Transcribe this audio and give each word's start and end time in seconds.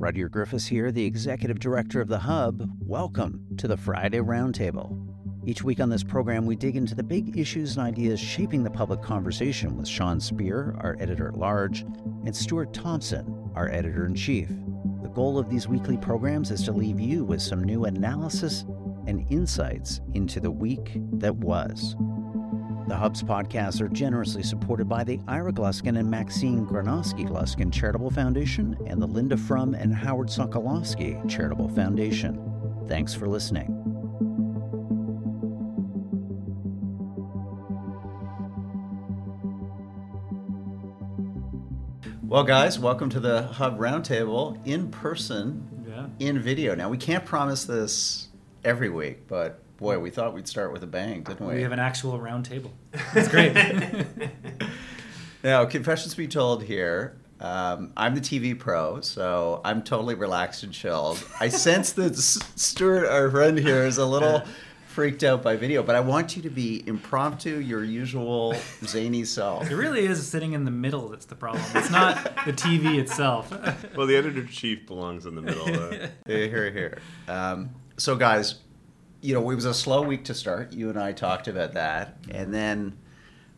Rudyard 0.00 0.30
Griffiths 0.30 0.68
here, 0.68 0.92
the 0.92 1.04
executive 1.04 1.58
director 1.58 2.00
of 2.00 2.06
The 2.06 2.20
Hub. 2.20 2.70
Welcome 2.78 3.44
to 3.56 3.66
the 3.66 3.76
Friday 3.76 4.18
Roundtable. 4.18 4.96
Each 5.44 5.64
week 5.64 5.80
on 5.80 5.90
this 5.90 6.04
program, 6.04 6.46
we 6.46 6.54
dig 6.54 6.76
into 6.76 6.94
the 6.94 7.02
big 7.02 7.36
issues 7.36 7.76
and 7.76 7.84
ideas 7.84 8.20
shaping 8.20 8.62
the 8.62 8.70
public 8.70 9.02
conversation 9.02 9.76
with 9.76 9.88
Sean 9.88 10.20
Speer, 10.20 10.76
our 10.82 10.96
editor 11.00 11.26
at 11.26 11.36
large, 11.36 11.80
and 12.24 12.34
Stuart 12.34 12.72
Thompson, 12.72 13.50
our 13.56 13.68
editor 13.70 14.06
in 14.06 14.14
chief. 14.14 14.48
The 15.02 15.08
goal 15.08 15.36
of 15.36 15.50
these 15.50 15.66
weekly 15.66 15.96
programs 15.96 16.52
is 16.52 16.62
to 16.62 16.72
leave 16.72 17.00
you 17.00 17.24
with 17.24 17.42
some 17.42 17.64
new 17.64 17.86
analysis 17.86 18.64
and 19.08 19.26
insights 19.30 20.00
into 20.14 20.38
the 20.38 20.52
week 20.52 20.92
that 21.14 21.34
was. 21.34 21.96
The 22.88 22.96
Hub's 22.96 23.22
podcasts 23.22 23.82
are 23.82 23.88
generously 23.88 24.42
supported 24.42 24.88
by 24.88 25.04
the 25.04 25.20
Ira 25.28 25.52
Gluskin 25.52 25.98
and 25.98 26.10
Maxine 26.10 26.66
Granovsky 26.66 27.28
Gluskin 27.28 27.70
Charitable 27.70 28.10
Foundation 28.10 28.78
and 28.86 29.00
the 29.00 29.06
Linda 29.06 29.36
Frum 29.36 29.74
and 29.74 29.94
Howard 29.94 30.28
Sokolowski 30.28 31.28
Charitable 31.28 31.68
Foundation. 31.68 32.40
Thanks 32.88 33.12
for 33.12 33.28
listening. 33.28 33.74
Well, 42.22 42.44
guys, 42.44 42.78
welcome 42.78 43.08
to 43.10 43.20
the 43.20 43.42
Hub 43.42 43.78
Roundtable 43.78 44.58
in 44.66 44.90
person, 44.90 45.84
Yeah. 45.88 46.06
in 46.18 46.38
video. 46.38 46.74
Now, 46.74 46.90
we 46.90 46.98
can't 46.98 47.24
promise 47.24 47.64
this 47.64 48.28
every 48.64 48.90
week, 48.90 49.26
but 49.28 49.62
boy, 49.78 49.98
we 49.98 50.10
thought 50.10 50.34
we'd 50.34 50.46
start 50.48 50.72
with 50.72 50.82
a 50.82 50.86
bang, 50.86 51.22
didn't 51.22 51.46
we? 51.46 51.54
We 51.54 51.62
have 51.62 51.72
an 51.72 51.78
actual 51.78 52.20
round 52.20 52.44
table. 52.44 52.72
It's 53.14 53.28
great. 53.28 53.56
Now, 55.44 55.64
confessions 55.66 56.16
be 56.16 56.26
told 56.26 56.64
here. 56.64 57.16
Um, 57.40 57.92
I'm 57.96 58.16
the 58.16 58.20
TV 58.20 58.58
pro, 58.58 59.00
so 59.00 59.60
I'm 59.64 59.82
totally 59.84 60.16
relaxed 60.16 60.64
and 60.64 60.72
chilled. 60.72 61.24
I 61.38 61.48
sense 61.66 61.92
that 61.92 62.12
S- 62.14 62.40
Stuart, 62.56 63.06
our 63.06 63.30
friend 63.30 63.56
here, 63.56 63.84
is 63.84 63.98
a 63.98 64.04
little 64.04 64.42
freaked 64.88 65.22
out 65.22 65.40
by 65.44 65.54
video, 65.54 65.84
but 65.84 65.94
I 65.94 66.00
want 66.00 66.34
you 66.34 66.42
to 66.42 66.50
be 66.50 66.82
impromptu, 66.88 67.60
your 67.60 67.84
usual 67.84 68.56
zany 68.84 69.24
self. 69.24 69.70
it 69.70 69.76
really 69.76 70.06
is 70.06 70.26
sitting 70.26 70.54
in 70.54 70.64
the 70.64 70.72
middle 70.72 71.08
that's 71.08 71.26
the 71.26 71.36
problem. 71.36 71.62
It's 71.76 71.90
not 71.90 72.24
the 72.44 72.52
TV 72.52 72.98
itself. 72.98 73.52
Well, 73.96 74.08
the 74.08 74.16
editor 74.16 74.40
in 74.40 74.48
chief 74.48 74.88
belongs 74.88 75.24
in 75.24 75.36
the 75.36 75.42
middle. 75.42 75.68
Uh, 75.72 76.08
Here, 76.26 76.48
here, 76.48 76.70
here. 76.72 76.98
Um, 77.28 77.70
so, 77.96 78.16
guys, 78.16 78.56
you 79.20 79.34
know, 79.34 79.50
it 79.50 79.54
was 79.54 79.64
a 79.64 79.74
slow 79.74 80.02
week 80.02 80.24
to 80.24 80.34
start. 80.34 80.72
You 80.72 80.90
and 80.90 80.98
I 80.98 81.12
talked 81.12 81.48
about 81.48 81.74
that, 81.74 82.18
and 82.30 82.54
then, 82.54 82.98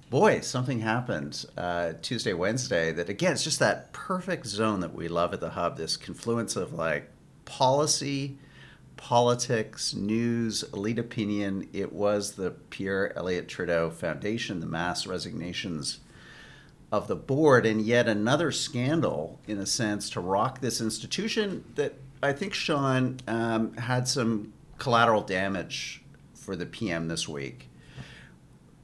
boy, 0.08 0.40
something 0.40 0.80
happened 0.80 1.44
uh, 1.56 1.94
Tuesday, 2.00 2.32
Wednesday. 2.32 2.92
That 2.92 3.08
again, 3.08 3.32
it's 3.32 3.44
just 3.44 3.58
that 3.58 3.92
perfect 3.92 4.46
zone 4.46 4.80
that 4.80 4.94
we 4.94 5.08
love 5.08 5.34
at 5.34 5.40
the 5.40 5.50
hub. 5.50 5.76
This 5.76 5.96
confluence 5.96 6.56
of 6.56 6.72
like 6.72 7.10
policy, 7.44 8.38
politics, 8.96 9.94
news, 9.94 10.62
elite 10.72 10.98
opinion. 10.98 11.68
It 11.72 11.92
was 11.92 12.32
the 12.32 12.50
Pierre 12.50 13.16
Elliott 13.16 13.48
Trudeau 13.48 13.90
Foundation, 13.90 14.60
the 14.60 14.66
mass 14.66 15.06
resignations 15.06 16.00
of 16.92 17.06
the 17.06 17.16
board, 17.16 17.66
and 17.66 17.82
yet 17.82 18.08
another 18.08 18.50
scandal, 18.50 19.40
in 19.46 19.58
a 19.58 19.66
sense, 19.66 20.10
to 20.10 20.20
rock 20.20 20.60
this 20.60 20.80
institution 20.80 21.64
that 21.76 21.94
I 22.22 22.32
think 22.32 22.52
Sean 22.52 23.18
um, 23.28 23.74
had 23.74 24.08
some 24.08 24.52
collateral 24.80 25.22
damage 25.22 26.02
for 26.34 26.56
the 26.56 26.66
PM 26.66 27.06
this 27.06 27.28
week. 27.28 27.68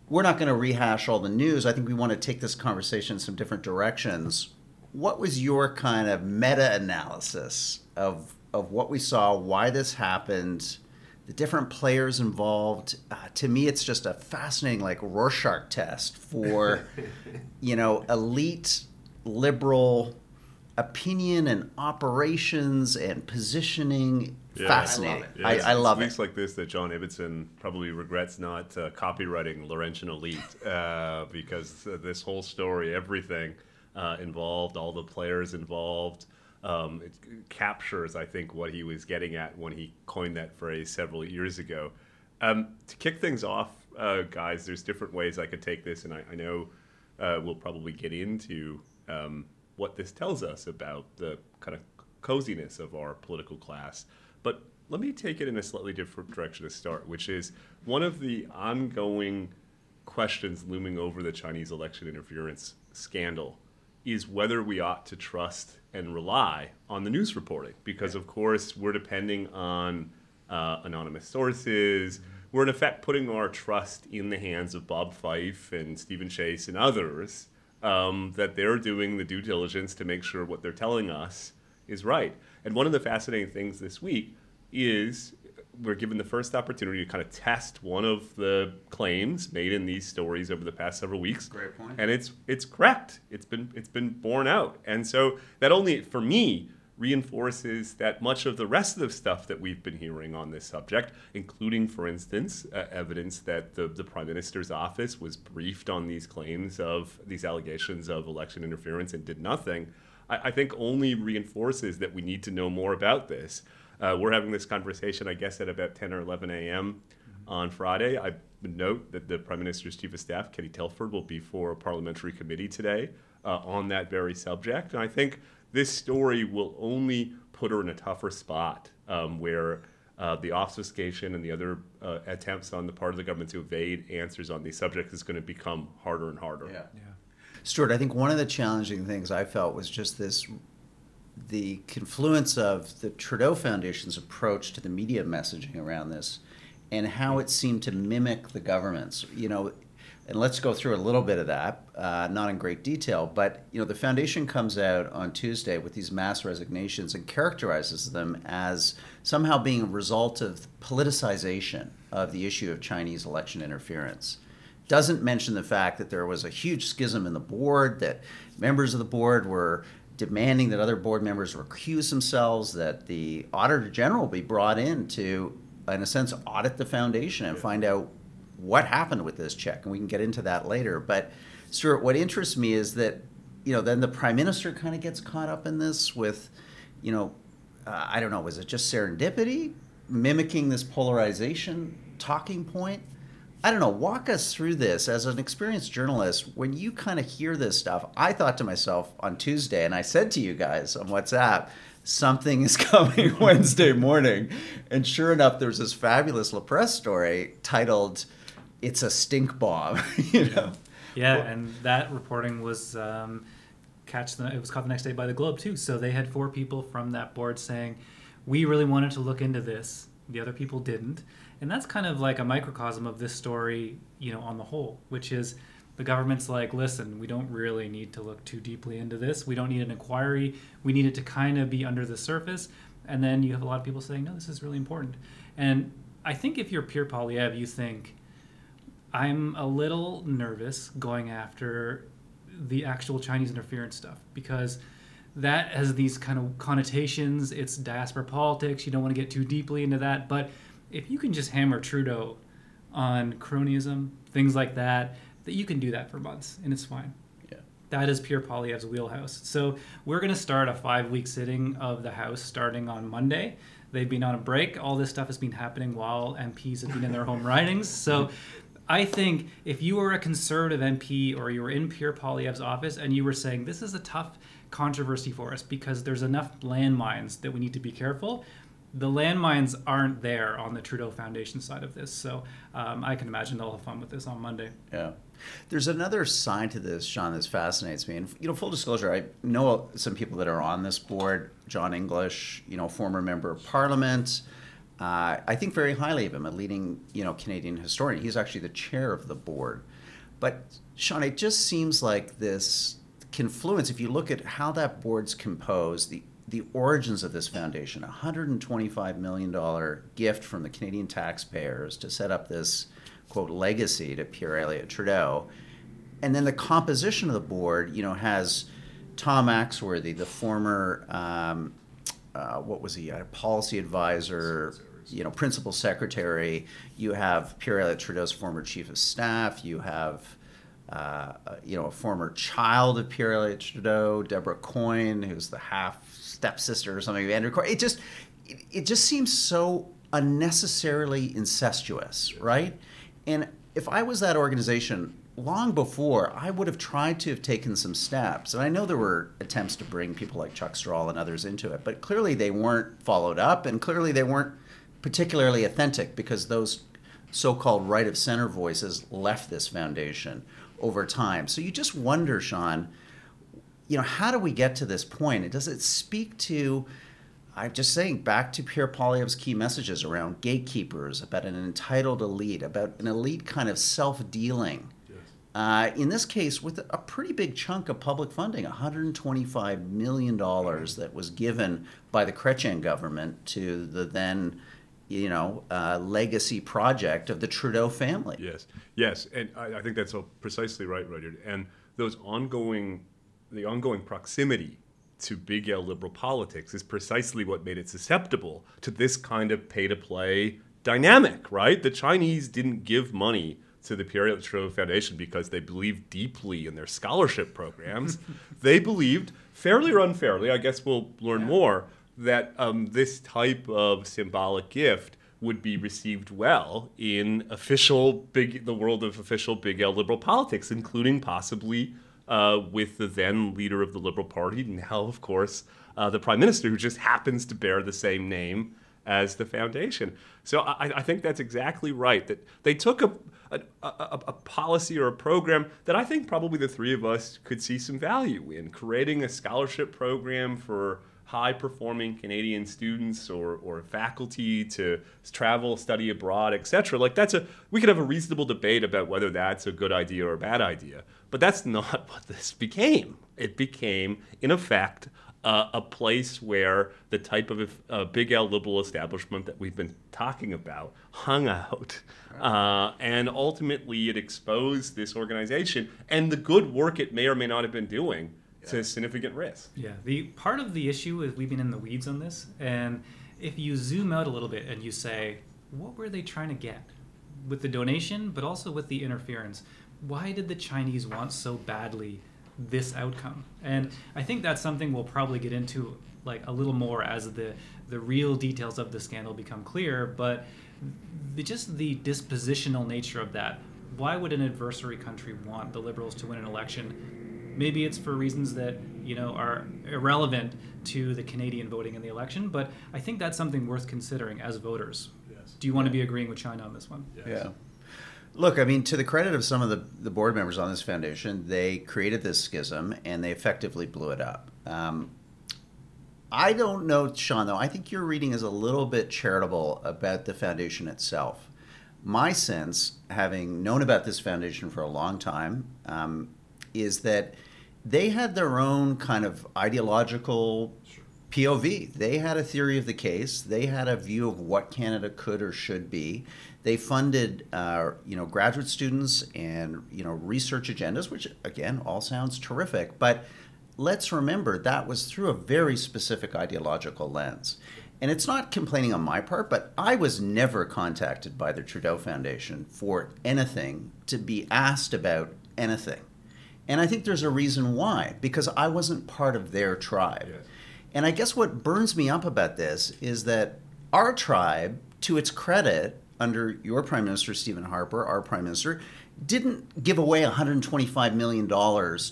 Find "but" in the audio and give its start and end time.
54.47-54.62, 153.34-153.65, 181.00-181.32, 250.28-250.50, 300.40-300.64, 351.85-352.00, 451.30-451.40, 478.30-478.44, 490.06-490.46, 502.48-502.70, 542.99-543.25, 549.49-549.73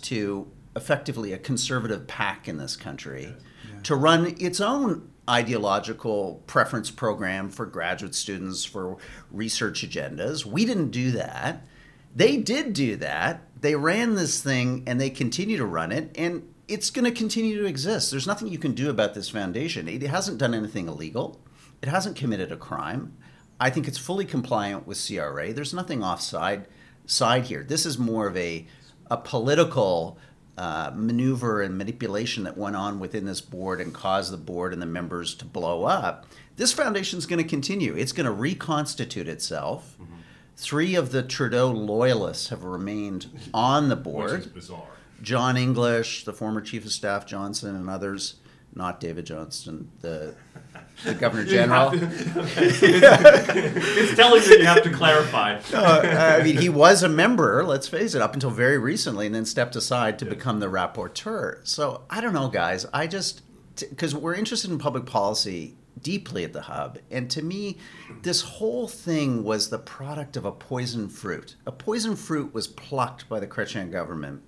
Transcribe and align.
to 0.02 0.50
effectively 0.76 1.32
a 1.32 1.38
conservative 1.38 2.06
pack 2.06 2.48
in 2.48 2.58
this 2.58 2.76
country 2.76 3.34
to 3.82 3.94
run 3.94 4.34
its 4.38 4.60
own 4.60 5.08
ideological 5.28 6.42
preference 6.46 6.90
program 6.90 7.48
for 7.48 7.66
graduate 7.66 8.14
students, 8.14 8.64
for 8.64 8.98
research 9.30 9.86
agendas. 9.86 10.44
We 10.44 10.64
didn't 10.64 10.90
do 10.90 11.12
that. 11.12 11.66
They 12.14 12.36
did 12.36 12.72
do 12.72 12.96
that. 12.96 13.42
They 13.64 13.76
ran 13.76 14.14
this 14.14 14.42
thing 14.42 14.82
and 14.86 15.00
they 15.00 15.08
continue 15.08 15.56
to 15.56 15.64
run 15.64 15.90
it. 15.90 16.14
And 16.16 16.46
it's 16.68 16.90
going 16.90 17.06
to 17.06 17.10
continue 17.10 17.58
to 17.62 17.66
exist. 17.66 18.10
There's 18.10 18.26
nothing 18.26 18.48
you 18.48 18.58
can 18.58 18.74
do 18.74 18.90
about 18.90 19.14
this 19.14 19.30
foundation. 19.30 19.88
It 19.88 20.02
hasn't 20.02 20.36
done 20.36 20.52
anything 20.52 20.86
illegal. 20.86 21.40
It 21.80 21.88
hasn't 21.88 22.14
committed 22.14 22.52
a 22.52 22.58
crime. 22.58 23.16
I 23.58 23.70
think 23.70 23.88
it's 23.88 23.96
fully 23.96 24.26
compliant 24.26 24.86
with 24.86 25.02
CRA. 25.02 25.54
There's 25.54 25.72
nothing 25.72 26.04
offside 26.04 26.68
side 27.06 27.44
here. 27.44 27.64
This 27.64 27.86
is 27.86 27.98
more 27.98 28.26
of 28.26 28.36
a 28.36 28.66
a 29.10 29.16
political 29.16 30.18
uh, 30.58 30.90
maneuver 30.94 31.62
and 31.62 31.78
manipulation 31.78 32.44
that 32.44 32.58
went 32.58 32.76
on 32.76 33.00
within 33.00 33.24
this 33.24 33.40
board 33.40 33.80
and 33.80 33.94
caused 33.94 34.30
the 34.30 34.36
board 34.36 34.74
and 34.74 34.82
the 34.82 34.86
members 34.86 35.34
to 35.36 35.46
blow 35.46 35.84
up. 35.84 36.26
This 36.56 36.74
foundation 36.74 37.18
is 37.18 37.24
going 37.24 37.42
to 37.42 37.48
continue. 37.48 37.96
It's 37.96 38.12
going 38.12 38.26
to 38.26 38.32
reconstitute 38.32 39.26
itself. 39.26 39.96
Three 40.56 40.94
of 40.94 41.10
the 41.10 41.22
Trudeau 41.22 41.70
loyalists 41.70 42.48
have 42.48 42.62
remained 42.64 43.26
on 43.52 43.88
the 43.88 43.96
board. 43.96 44.32
Which 44.32 44.40
is 44.40 44.46
bizarre. 44.46 44.86
John 45.22 45.56
English, 45.56 46.24
the 46.24 46.32
former 46.32 46.60
chief 46.60 46.84
of 46.84 46.92
staff 46.92 47.26
Johnson, 47.26 47.74
and 47.74 47.88
others, 47.88 48.36
not 48.74 49.00
David 49.00 49.26
Johnston, 49.26 49.90
the, 50.00 50.34
the 51.04 51.14
governor 51.14 51.44
general. 51.46 51.90
It's 53.96 54.14
telling 54.16 54.42
that 54.42 54.58
you 54.58 54.66
have 54.66 54.82
to 54.82 54.90
clarify. 54.90 55.60
Uh, 55.72 56.38
I 56.40 56.42
mean, 56.42 56.56
he 56.58 56.68
was 56.68 57.02
a 57.02 57.08
member, 57.08 57.64
let's 57.64 57.88
face 57.88 58.14
it, 58.14 58.22
up 58.22 58.34
until 58.34 58.50
very 58.50 58.78
recently, 58.78 59.26
and 59.26 59.34
then 59.34 59.44
stepped 59.44 59.76
aside 59.76 60.18
to 60.20 60.24
become 60.24 60.60
the 60.60 60.66
rapporteur. 60.68 61.66
So 61.66 62.02
I 62.10 62.20
don't 62.20 62.32
know, 62.32 62.48
guys. 62.48 62.86
I 62.92 63.06
just, 63.06 63.42
because 63.76 64.14
we're 64.14 64.34
interested 64.34 64.70
in 64.70 64.78
public 64.78 65.06
policy 65.06 65.76
deeply 66.04 66.44
at 66.44 66.52
the 66.52 66.62
hub. 66.62 66.98
And 67.10 67.28
to 67.30 67.42
me, 67.42 67.78
this 68.22 68.42
whole 68.42 68.86
thing 68.86 69.42
was 69.42 69.70
the 69.70 69.78
product 69.78 70.36
of 70.36 70.44
a 70.44 70.52
poison 70.52 71.08
fruit. 71.08 71.56
A 71.66 71.72
poison 71.72 72.14
fruit 72.14 72.54
was 72.54 72.68
plucked 72.68 73.28
by 73.28 73.40
the 73.40 73.48
Chrétien 73.48 73.90
government 73.90 74.42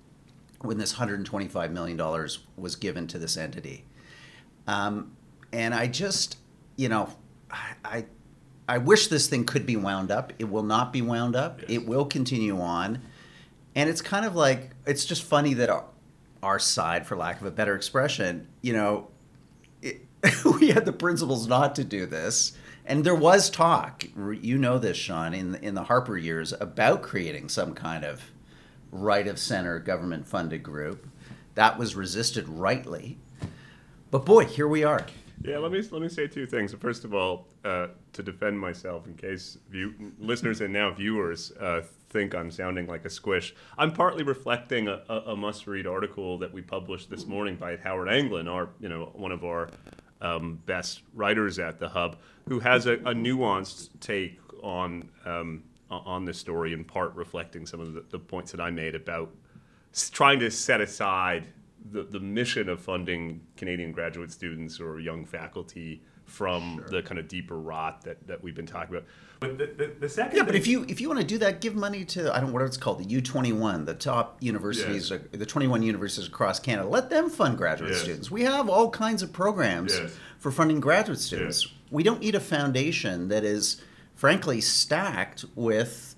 when 0.61 0.77
this 0.77 0.93
$125 0.93 1.71
million 1.71 2.29
was 2.55 2.75
given 2.77 3.07
to 3.07 3.19
this 3.19 3.35
entity. 3.35 3.83
Um, 4.67 5.17
and 5.51 5.73
I 5.73 5.87
just, 5.87 6.37
you 6.77 6.87
know, 6.87 7.09
I, 7.51 7.73
I, 7.83 8.05
I 8.69 8.77
wish 8.77 9.07
this 9.07 9.27
thing 9.27 9.45
could 9.45 9.65
be 9.65 9.75
wound 9.75 10.11
up. 10.11 10.33
It 10.39 10.45
will 10.45 10.63
not 10.63 10.93
be 10.93 11.01
wound 11.01 11.35
up. 11.35 11.61
Yes. 11.61 11.71
It 11.71 11.87
will 11.87 12.05
continue 12.05 12.59
on. 12.61 13.01
And 13.75 13.89
it's 13.89 14.01
kind 14.01 14.25
of 14.25 14.35
like, 14.35 14.71
it's 14.85 15.05
just 15.05 15.23
funny 15.23 15.53
that 15.55 15.69
our, 15.69 15.85
our 16.43 16.59
side, 16.59 17.07
for 17.07 17.15
lack 17.15 17.41
of 17.41 17.47
a 17.47 17.51
better 17.51 17.75
expression, 17.75 18.47
you 18.61 18.73
know, 18.73 19.09
we 20.59 20.69
had 20.69 20.85
the 20.85 20.93
principles 20.93 21.47
not 21.47 21.75
to 21.75 21.83
do 21.83 22.05
this. 22.05 22.53
And 22.85 23.03
there 23.03 23.15
was 23.15 23.49
talk, 23.49 24.05
you 24.15 24.57
know 24.57 24.77
this, 24.77 24.95
Sean, 24.95 25.33
in, 25.33 25.55
in 25.55 25.75
the 25.75 25.83
Harper 25.83 26.17
years 26.17 26.53
about 26.53 27.01
creating 27.01 27.49
some 27.49 27.73
kind 27.73 28.05
of 28.05 28.31
right 28.91 29.27
of 29.27 29.37
center 29.39 29.79
government 29.79 30.25
funded 30.25 30.63
group. 30.63 31.07
That 31.55 31.77
was 31.77 31.95
resisted 31.95 32.47
rightly. 32.47 33.17
But 34.09 34.25
boy, 34.25 34.45
here 34.45 34.67
we 34.67 34.83
are. 34.83 35.05
Yeah, 35.43 35.57
let 35.59 35.71
me 35.71 35.81
let 35.91 36.01
me 36.01 36.09
say 36.09 36.27
two 36.27 36.47
things. 36.47 36.73
First 36.73 37.03
of 37.03 37.13
all, 37.13 37.47
uh, 37.63 37.87
to 38.13 38.23
defend 38.23 38.59
myself, 38.59 39.05
in 39.05 39.13
case 39.13 39.57
view, 39.69 39.93
listeners 40.19 40.61
and 40.61 40.73
now 40.73 40.91
viewers 40.91 41.51
uh, 41.59 41.83
think 42.09 42.33
I'm 42.33 42.49
sounding 42.49 42.87
like 42.87 43.05
a 43.05 43.09
squish, 43.09 43.53
I'm 43.77 43.91
partly 43.91 44.23
reflecting 44.23 44.87
a, 44.87 45.01
a, 45.09 45.17
a 45.27 45.35
must-read 45.35 45.85
article 45.85 46.39
that 46.39 46.51
we 46.51 46.61
published 46.61 47.09
this 47.09 47.27
morning 47.27 47.55
by 47.55 47.77
Howard 47.77 48.09
Anglin, 48.09 48.47
our 48.47 48.69
you 48.79 48.89
know 48.89 49.11
one 49.13 49.31
of 49.31 49.43
our 49.43 49.69
um, 50.21 50.61
best 50.65 51.01
writers 51.13 51.59
at 51.59 51.79
the 51.79 51.89
Hub, 51.89 52.17
who 52.47 52.59
has 52.59 52.85
a, 52.85 52.93
a 52.93 53.13
nuanced 53.13 53.89
take 53.99 54.39
on 54.63 55.09
um, 55.25 55.63
on 55.89 56.25
this 56.25 56.37
story, 56.37 56.73
in 56.73 56.83
part 56.83 57.15
reflecting 57.15 57.65
some 57.65 57.79
of 57.79 57.93
the, 57.93 58.03
the 58.09 58.19
points 58.19 58.51
that 58.51 58.59
I 58.59 58.69
made 58.71 58.93
about 58.93 59.29
trying 60.11 60.39
to 60.39 60.51
set 60.51 60.81
aside 60.81 61.47
the, 61.91 62.03
the 62.03 62.19
mission 62.19 62.69
of 62.69 62.79
funding 62.79 63.41
Canadian 63.55 63.91
graduate 63.91 64.31
students 64.31 64.79
or 64.79 64.99
young 64.99 65.25
faculty 65.25 66.01
from 66.25 66.83
the 66.89 67.01
kind 67.01 67.19
of 67.19 67.27
deeper 67.29 67.57
rot 67.57 68.01
that, 68.03 68.27
that 68.27 68.43
we've 68.43 68.55
been 68.55 68.65
talking 68.65 68.95
about. 68.95 69.07
But 69.39 69.57
the, 69.57 69.67
the, 69.67 69.93
the 70.01 70.09
second 70.09 70.35
Yeah, 70.35 70.43
but 70.43 70.55
if 70.55 70.67
you 70.67 70.83
if 70.89 70.99
you 70.99 71.07
want 71.07 71.21
to 71.21 71.25
do 71.25 71.37
that, 71.37 71.61
give 71.61 71.75
money 71.75 72.03
to 72.05 72.35
I 72.35 72.39
don't 72.39 72.49
know 72.49 72.53
what 72.55 72.63
it's 72.63 72.75
called, 72.75 72.99
the 72.99 73.05
U 73.05 73.21
twenty 73.21 73.53
one, 73.53 73.85
the 73.85 73.93
top 73.93 74.37
universities, 74.41 75.09
Yes. 75.11 75.21
the 75.31 75.45
twenty 75.45 75.67
one 75.67 75.83
universities 75.83 76.27
across 76.27 76.59
Canada. 76.59 76.87
Let 76.89 77.09
them 77.09 77.29
fund 77.29 77.57
graduate 77.57 77.91
Yes. 77.91 78.01
students. 78.01 78.31
We 78.31 78.43
have 78.43 78.67
all 78.67 78.89
kinds 78.89 79.21
of 79.23 79.31
programs 79.31 79.97
Yes. 79.97 80.11
for 80.39 80.51
funding 80.51 80.79
graduate 80.79 81.19
students. 81.19 81.67
We 81.91 82.03
don't 82.03 82.19
need 82.19 82.35
a 82.35 82.39
foundation 82.41 83.29
that 83.29 83.43
is, 83.45 83.81
frankly, 84.15 84.59
stacked 84.59 85.45
with 85.55 86.15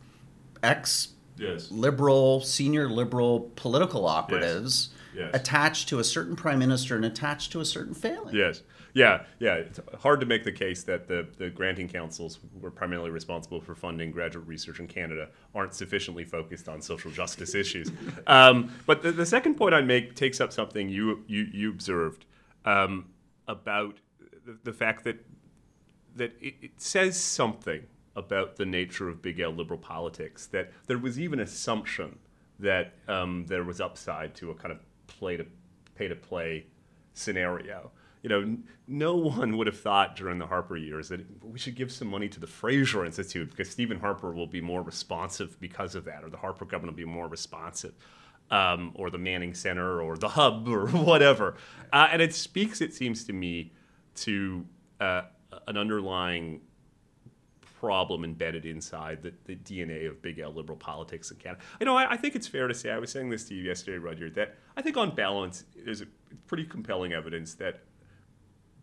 ex 0.64 1.10
yes, 1.38 1.70
liberal, 1.70 2.42
senior 2.42 2.90
liberal 2.90 3.52
political 3.56 4.08
operatives 4.08 4.90
Yes. 5.20 5.32
attached 5.34 5.90
to 5.90 6.00
a 6.00 6.04
certain 6.04 6.36
prime 6.36 6.60
minister 6.60 6.96
and 6.96 7.04
attached 7.04 7.52
to 7.52 7.60
a 7.60 7.66
certain 7.66 7.94
family. 7.94 8.38
yes, 8.38 8.64
yeah, 8.94 9.24
yeah. 9.40 9.56
It's 9.56 9.80
hard 10.00 10.20
to 10.22 10.26
make 10.26 10.44
the 10.44 10.52
case 10.52 10.84
that 10.84 11.08
the, 11.08 11.28
the 11.38 11.50
granting 11.50 11.88
councils 11.88 12.40
who 12.60 12.66
are 12.66 12.72
primarily 12.72 13.10
responsible 13.10 13.60
for 13.60 13.76
funding 13.76 14.12
graduate 14.12 14.48
research 14.48 14.80
in 14.80 14.88
Canada 14.88 15.30
aren't 15.54 15.74
sufficiently 15.74 16.24
focused 16.24 16.70
on 16.70 16.82
social 16.82 17.12
justice 17.12 17.56
issues. 17.56 17.92
Um, 18.28 18.72
but 18.86 19.02
the, 19.02 19.12
the 19.12 19.26
second 19.26 19.56
point 19.56 19.74
I 19.74 19.82
make 19.82 20.16
takes 20.16 20.40
up 20.40 20.54
something 20.54 20.90
you 20.90 21.24
you, 21.28 21.48
you 21.52 21.70
observed 21.70 22.26
um, 22.66 23.08
about 23.48 24.00
the, 24.46 24.58
the 24.64 24.74
fact 24.74 25.04
that 25.06 25.26
that 26.16 26.36
it, 26.40 26.56
it 26.62 26.72
says 26.78 27.20
something 27.20 27.84
about 28.16 28.58
the 28.58 28.66
nature 28.66 29.10
of 29.10 29.22
big 29.22 29.40
L 29.40 29.52
liberal 29.52 29.80
politics 29.80 30.48
that 30.48 30.72
there 30.88 30.98
was 30.98 31.20
even 31.20 31.40
assumption 31.40 32.20
that 32.60 32.94
um, 33.08 33.46
there 33.48 33.64
was 33.64 33.80
upside 33.80 34.36
to 34.36 34.52
a 34.52 34.56
kind 34.56 34.72
of 34.72 34.80
play 35.10 35.38
to 35.38 35.46
pay 35.96 36.08
to 36.08 36.16
play 36.16 36.66
scenario. 37.14 37.92
You 38.24 38.30
know, 38.30 38.58
no 38.88 39.16
one 39.16 39.58
would 39.58 39.68
have 39.68 39.80
thought 39.80 40.16
during 40.18 40.40
the 40.40 40.48
Harper 40.48 40.76
years 40.78 41.10
that 41.10 41.22
we 41.44 41.58
should 41.60 41.76
give 41.76 41.92
some 41.92 42.10
money 42.10 42.28
to 42.30 42.40
the 42.40 42.48
Fraser 42.48 43.06
Institute 43.06 43.50
because 43.52 43.70
Stephen 43.70 44.00
Harper 44.00 44.32
will 44.34 44.48
be 44.48 44.62
more 44.62 44.82
responsive 44.82 45.60
because 45.62 45.96
of 45.96 46.06
that, 46.06 46.24
or 46.24 46.30
the 46.30 46.38
Harper 46.38 46.66
government 46.66 46.98
will 46.98 47.06
be 47.06 47.12
more 47.12 47.28
responsive. 47.30 47.94
um, 48.52 48.92
or 48.96 49.10
the 49.10 49.18
Manning 49.18 49.54
Center 49.54 50.02
or 50.02 50.18
the 50.18 50.30
Hub 50.30 50.68
or 50.68 50.88
whatever. 51.12 51.56
Uh, 51.94 52.08
and 52.12 52.22
it 52.22 52.34
speaks, 52.34 52.82
it 52.82 52.94
seems 52.94 53.24
to 53.26 53.34
me, 53.34 53.72
to 54.16 54.66
uh, 55.00 55.24
an 55.68 55.78
underlying 55.78 56.62
problem 57.80 58.26
embedded 58.26 58.66
inside 58.66 59.22
the, 59.22 59.34
the, 59.46 59.56
DNA 59.56 60.10
of 60.10 60.22
big 60.22 60.38
L 60.38 60.52
liberal 60.52 60.78
politics 60.78 61.32
in 61.32 61.38
Canada. 61.38 61.62
You 61.80 61.86
know, 61.86 61.96
I, 61.96 62.12
I, 62.12 62.18
think 62.18 62.36
it's 62.36 62.48
fair 62.48 62.68
to 62.68 62.74
say, 62.74 62.92
I 62.92 63.00
was 63.00 63.10
saying 63.10 63.30
this 63.30 63.46
to 63.46 63.56
you 63.56 63.64
yesterday, 63.64 63.98
Roger, 63.98 64.30
that 64.32 64.56
I 64.76 64.82
think 64.82 64.98
on 64.98 65.16
balance, 65.16 65.64
there's 65.86 66.04
pretty 66.46 66.66
compelling 66.66 67.14
evidence 67.14 67.54
that 67.56 67.84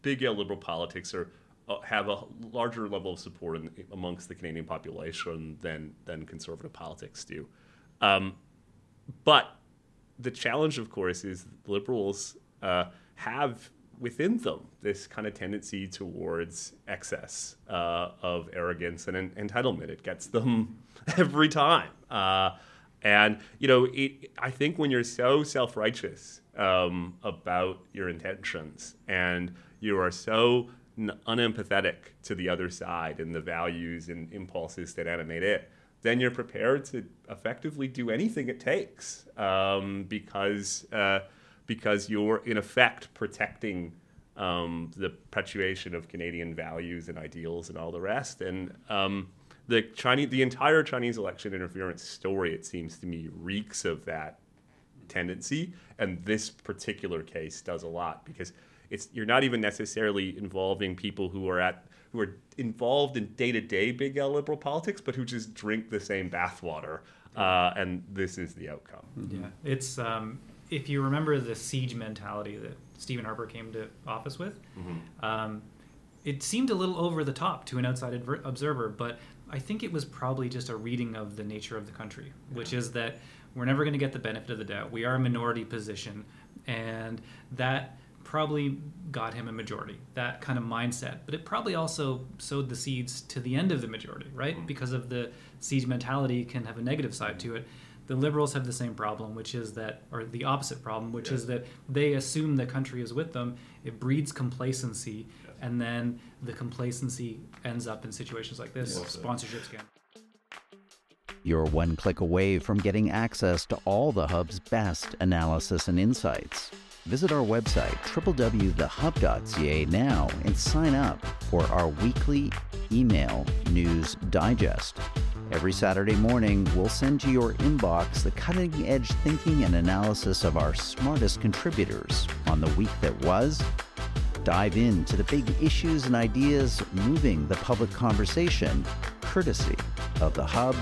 big 0.00 0.22
L 0.22 0.34
liberal 0.34 0.58
politics 0.58 1.12
are 1.12 1.30
uh, 1.68 1.80
have 1.80 2.08
a 2.08 2.24
larger 2.52 2.88
level 2.88 3.12
of 3.12 3.18
support 3.18 3.56
in, 3.56 3.70
amongst 3.92 4.28
the 4.28 4.34
Canadian 4.34 4.64
population 4.64 5.58
than 5.60 5.94
than 6.06 6.24
conservative 6.24 6.72
politics 6.72 7.22
do. 7.22 7.46
Um, 8.00 8.36
but 9.24 9.58
the 10.18 10.30
challenge, 10.30 10.78
of 10.78 10.88
course, 10.88 11.22
is 11.22 11.44
liberals 11.66 12.38
uh, 12.62 12.84
have 13.16 13.68
within 13.98 14.38
them 14.38 14.60
this 14.82 15.06
kind 15.06 15.26
of 15.26 15.34
tendency 15.34 15.86
towards 15.86 16.72
excess 16.88 17.56
uh, 17.68 18.10
of 18.22 18.48
arrogance 18.52 19.08
and 19.08 19.16
en- 19.16 19.30
entitlement. 19.30 19.88
It 19.88 20.02
gets 20.02 20.26
them 20.26 20.78
every 21.16 21.48
time. 21.48 21.90
Uh, 22.10 22.50
and, 23.02 23.38
you 23.58 23.68
know, 23.68 23.88
it, 23.92 24.30
I 24.38 24.50
think 24.50 24.78
when 24.78 24.90
you're 24.90 25.04
so 25.04 25.42
self 25.42 25.76
righteous 25.76 26.40
um, 26.56 27.14
about 27.22 27.78
your 27.92 28.08
intentions 28.08 28.96
and 29.06 29.54
you 29.80 29.98
are 29.98 30.10
so 30.10 30.70
n- 30.98 31.12
unempathetic 31.26 31.96
to 32.24 32.34
the 32.34 32.48
other 32.48 32.70
side 32.70 33.20
and 33.20 33.34
the 33.34 33.40
values 33.40 34.08
and 34.08 34.32
impulses 34.32 34.94
that 34.94 35.06
animate 35.06 35.42
it, 35.42 35.70
then 36.02 36.20
you're 36.20 36.30
prepared 36.30 36.84
to 36.86 37.04
effectively 37.30 37.88
do 37.88 38.10
anything 38.10 38.48
it 38.48 38.60
takes 38.60 39.26
um, 39.36 40.04
because 40.08 40.86
uh, 40.92 41.20
because 41.66 42.08
you're 42.08 42.42
in 42.44 42.56
effect 42.56 43.12
protecting 43.14 43.92
um, 44.36 44.90
the 44.96 45.10
perpetuation 45.10 45.94
of 45.94 46.08
Canadian 46.08 46.54
values 46.54 47.08
and 47.08 47.18
ideals 47.18 47.68
and 47.68 47.78
all 47.78 47.90
the 47.90 48.00
rest. 48.00 48.42
And 48.42 48.74
um, 48.88 49.28
the 49.68 49.82
Chinese, 49.82 50.28
the 50.28 50.42
entire 50.42 50.82
Chinese 50.82 51.18
election 51.18 51.54
interference 51.54 52.02
story, 52.02 52.54
it 52.54 52.64
seems 52.64 52.98
to 52.98 53.06
me, 53.06 53.28
reeks 53.32 53.84
of 53.84 54.04
that 54.04 54.38
tendency. 55.08 55.72
And 55.98 56.22
this 56.24 56.50
particular 56.50 57.22
case 57.22 57.60
does 57.62 57.82
a 57.82 57.88
lot 57.88 58.24
because 58.24 58.52
it's 58.90 59.08
you're 59.12 59.26
not 59.26 59.42
even 59.42 59.60
necessarily 59.60 60.36
involving 60.38 60.94
people 60.94 61.28
who 61.28 61.48
are 61.48 61.60
at 61.60 61.86
who 62.12 62.20
are 62.20 62.36
involved 62.56 63.16
in 63.16 63.26
day 63.34 63.52
to 63.52 63.60
day 63.60 63.90
big 63.90 64.16
L 64.16 64.32
liberal 64.32 64.58
politics, 64.58 65.00
but 65.00 65.14
who 65.14 65.24
just 65.24 65.54
drink 65.54 65.90
the 65.90 66.00
same 66.00 66.30
bathwater. 66.30 67.00
Uh, 67.34 67.72
and 67.76 68.02
this 68.12 68.38
is 68.38 68.54
the 68.54 68.68
outcome. 68.68 69.04
Yeah, 69.30 69.48
it's 69.64 69.98
um, 69.98 70.38
if 70.70 70.88
you 70.88 71.02
remember 71.02 71.38
the 71.38 71.54
siege 71.54 71.94
mentality 71.94 72.56
that 72.56 72.76
Stephen 72.98 73.24
Harper 73.24 73.46
came 73.46 73.72
to 73.72 73.88
office 74.06 74.38
with, 74.38 74.60
mm-hmm. 74.78 75.24
um, 75.24 75.62
it 76.24 76.42
seemed 76.42 76.70
a 76.70 76.74
little 76.74 76.98
over 76.98 77.22
the 77.22 77.32
top 77.32 77.64
to 77.66 77.78
an 77.78 77.86
outside 77.86 78.14
adver- 78.14 78.40
observer, 78.44 78.88
but 78.88 79.18
I 79.48 79.58
think 79.58 79.82
it 79.82 79.92
was 79.92 80.04
probably 80.04 80.48
just 80.48 80.68
a 80.68 80.76
reading 80.76 81.14
of 81.14 81.36
the 81.36 81.44
nature 81.44 81.76
of 81.76 81.86
the 81.86 81.92
country, 81.92 82.32
which 82.52 82.72
is 82.72 82.92
that 82.92 83.18
we're 83.54 83.64
never 83.64 83.84
going 83.84 83.92
to 83.92 83.98
get 83.98 84.12
the 84.12 84.18
benefit 84.18 84.50
of 84.50 84.58
the 84.58 84.64
doubt. 84.64 84.90
We 84.90 85.04
are 85.04 85.14
a 85.14 85.18
minority 85.20 85.64
position, 85.64 86.24
and 86.66 87.20
that 87.52 87.98
probably 88.24 88.76
got 89.12 89.34
him 89.34 89.46
a 89.46 89.52
majority, 89.52 89.98
that 90.14 90.40
kind 90.40 90.58
of 90.58 90.64
mindset. 90.64 91.18
But 91.26 91.34
it 91.34 91.44
probably 91.44 91.76
also 91.76 92.26
sowed 92.38 92.68
the 92.68 92.74
seeds 92.74 93.20
to 93.22 93.38
the 93.38 93.54
end 93.54 93.70
of 93.70 93.80
the 93.80 93.86
majority, 93.86 94.26
right? 94.34 94.56
Mm-hmm. 94.56 94.66
Because 94.66 94.92
of 94.92 95.08
the 95.08 95.30
siege 95.60 95.86
mentality 95.86 96.44
can 96.44 96.64
have 96.64 96.76
a 96.76 96.82
negative 96.82 97.14
side 97.14 97.38
to 97.40 97.54
it 97.54 97.68
the 98.06 98.14
liberals 98.14 98.52
have 98.52 98.64
the 98.64 98.72
same 98.72 98.94
problem, 98.94 99.34
which 99.34 99.54
is 99.54 99.72
that, 99.74 100.02
or 100.12 100.24
the 100.24 100.44
opposite 100.44 100.82
problem, 100.82 101.12
which 101.12 101.30
yes. 101.30 101.40
is 101.40 101.46
that 101.46 101.66
they 101.88 102.14
assume 102.14 102.56
the 102.56 102.66
country 102.66 103.02
is 103.02 103.12
with 103.12 103.32
them. 103.32 103.56
It 103.84 103.98
breeds 103.98 104.32
complacency, 104.32 105.26
yes. 105.44 105.54
and 105.60 105.80
then 105.80 106.20
the 106.42 106.52
complacency 106.52 107.40
ends 107.64 107.86
up 107.86 108.04
in 108.04 108.12
situations 108.12 108.58
like 108.58 108.72
this 108.72 108.98
yes. 108.98 109.10
sponsorship 109.10 109.62
scam. 109.62 109.82
You're 111.42 111.64
one 111.64 111.94
click 111.96 112.20
away 112.20 112.58
from 112.58 112.78
getting 112.78 113.10
access 113.10 113.66
to 113.66 113.78
all 113.84 114.10
the 114.12 114.26
Hub's 114.26 114.58
best 114.58 115.14
analysis 115.20 115.86
and 115.86 115.98
insights. 115.98 116.70
Visit 117.06 117.30
our 117.30 117.44
website, 117.44 117.94
www.thehub.ca 118.14 119.84
now 119.84 120.28
and 120.44 120.56
sign 120.56 120.96
up 120.96 121.24
for 121.44 121.62
our 121.66 121.86
weekly 121.86 122.50
email 122.90 123.46
news 123.70 124.16
digest. 124.30 124.98
Every 125.52 125.72
Saturday 125.72 126.16
morning, 126.16 126.68
we'll 126.74 126.88
send 126.88 127.20
to 127.20 127.30
your 127.30 127.54
inbox 127.54 128.24
the 128.24 128.32
cutting 128.32 128.88
edge 128.88 129.08
thinking 129.22 129.62
and 129.62 129.76
analysis 129.76 130.42
of 130.42 130.56
our 130.56 130.74
smartest 130.74 131.40
contributors 131.40 132.26
on 132.48 132.60
the 132.60 132.70
week 132.70 132.90
that 133.02 133.16
was. 133.24 133.62
Dive 134.42 134.76
into 134.76 135.16
the 135.16 135.24
big 135.24 135.48
issues 135.62 136.06
and 136.06 136.16
ideas 136.16 136.82
moving 136.92 137.46
the 137.46 137.54
public 137.56 137.92
conversation, 137.92 138.84
courtesy 139.20 139.76
of 140.20 140.34
the 140.34 140.44
Hub. 140.44 140.74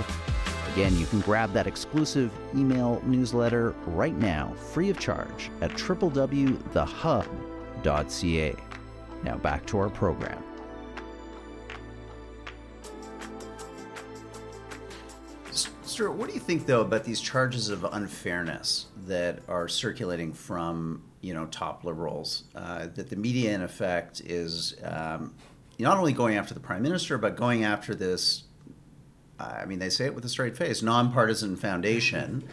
Again, 0.75 0.99
you 0.99 1.07
can 1.07 1.21
grab 1.21 1.53
that 1.53 1.69
exclusive 1.69 2.33
email 2.53 3.01
newsletter 3.05 3.77
right 3.87 4.17
now, 4.17 4.53
free 4.73 4.91
of 4.91 4.99
charge, 4.99 5.49
at 5.61 5.71
www.thehub.ca. 5.71 6.57
Now 9.23 9.37
back 9.37 9.65
to 9.67 9.79
our 9.79 9.89
program. 9.89 10.43
Stuart, 15.95 16.15
what 16.15 16.27
do 16.29 16.35
you 16.35 16.41
think 16.41 16.67
though 16.67 16.81
about 16.81 17.05
these 17.05 17.21
charges 17.21 17.69
of 17.69 17.85
unfairness 17.85 18.87
that 19.07 19.43
are 19.47 19.69
circulating 19.69 20.33
from 20.33 21.05
you 21.21 21.35
know 21.35 21.47
top 21.47 21.85
liberals? 21.85 22.45
Uh, 22.53 22.89
that 22.97 23.11
the 23.11 23.17
media, 23.17 23.55
in 23.55 23.63
effect, 23.63 24.23
is 24.23 24.75
um, 24.83 25.37
not 25.79 25.99
only 25.99 26.13
going 26.13 26.37
after 26.37 26.53
the 26.53 26.59
prime 26.59 26.83
minister, 26.83 27.17
but 27.17 27.37
going 27.37 27.63
after 27.63 27.95
this. 27.95 28.44
I 29.39 29.65
mean, 29.65 29.79
they 29.79 29.91
say 29.91 30.07
it 30.07 30.15
with 30.15 30.25
a 30.25 30.29
straight 30.29 30.57
face: 30.57 30.83
nonpartisan 30.83 31.57
foundation. 31.57 32.45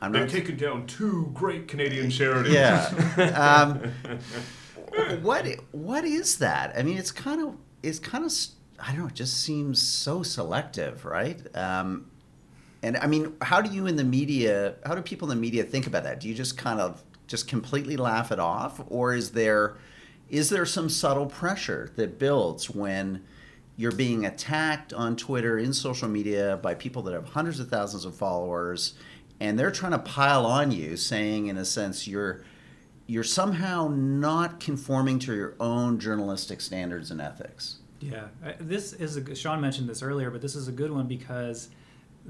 I'm 0.00 0.12
They've 0.12 0.22
not, 0.22 0.30
taken 0.30 0.56
down 0.56 0.86
two 0.86 1.30
great 1.32 1.68
Canadian 1.68 2.10
charities. 2.10 2.52
Yeah. 2.52 2.92
Um, 3.34 3.92
what 5.22 5.46
what 5.72 6.04
is 6.04 6.38
that? 6.38 6.74
I 6.76 6.82
mean, 6.82 6.96
it's 6.96 7.10
kind 7.10 7.42
of 7.42 7.56
it's 7.82 7.98
kind 7.98 8.24
of 8.24 8.32
I 8.78 8.92
don't 8.92 9.00
know. 9.00 9.06
It 9.06 9.14
just 9.14 9.42
seems 9.42 9.80
so 9.80 10.22
selective, 10.22 11.04
right? 11.04 11.40
Um, 11.56 12.10
and 12.82 12.96
I 12.96 13.06
mean, 13.06 13.34
how 13.42 13.60
do 13.60 13.74
you 13.74 13.86
in 13.86 13.96
the 13.96 14.04
media, 14.04 14.74
how 14.84 14.94
do 14.94 15.02
people 15.02 15.30
in 15.30 15.36
the 15.36 15.40
media 15.40 15.64
think 15.64 15.86
about 15.86 16.04
that? 16.04 16.20
Do 16.20 16.28
you 16.28 16.34
just 16.34 16.56
kind 16.56 16.80
of 16.80 17.02
just 17.26 17.48
completely 17.48 17.96
laugh 17.96 18.30
it 18.30 18.38
off, 18.38 18.80
or 18.88 19.14
is 19.14 19.32
there 19.32 19.76
is 20.28 20.50
there 20.50 20.66
some 20.66 20.88
subtle 20.88 21.26
pressure 21.26 21.92
that 21.96 22.18
builds 22.18 22.70
when 22.70 23.24
you're 23.76 23.92
being 23.92 24.24
attacked 24.24 24.92
on 24.92 25.16
Twitter 25.16 25.58
in 25.58 25.72
social 25.72 26.08
media 26.08 26.58
by 26.62 26.74
people 26.74 27.02
that 27.02 27.14
have 27.14 27.28
hundreds 27.28 27.60
of 27.60 27.68
thousands 27.68 28.04
of 28.04 28.14
followers, 28.14 28.94
and 29.40 29.58
they're 29.58 29.70
trying 29.70 29.92
to 29.92 29.98
pile 29.98 30.46
on 30.46 30.72
you, 30.72 30.96
saying 30.96 31.46
in 31.48 31.56
a 31.56 31.64
sense 31.64 32.06
you're 32.06 32.42
you're 33.06 33.24
somehow 33.24 33.88
not 33.88 34.58
conforming 34.58 35.18
to 35.20 35.34
your 35.34 35.54
own 35.60 35.98
journalistic 36.00 36.60
standards 36.60 37.10
and 37.12 37.20
ethics. 37.20 37.76
Yeah, 38.00 38.26
this 38.58 38.92
is 38.94 39.16
a, 39.16 39.34
Sean 39.34 39.60
mentioned 39.60 39.88
this 39.88 40.02
earlier, 40.02 40.30
but 40.30 40.42
this 40.42 40.56
is 40.56 40.66
a 40.66 40.72
good 40.72 40.90
one 40.90 41.06
because 41.06 41.68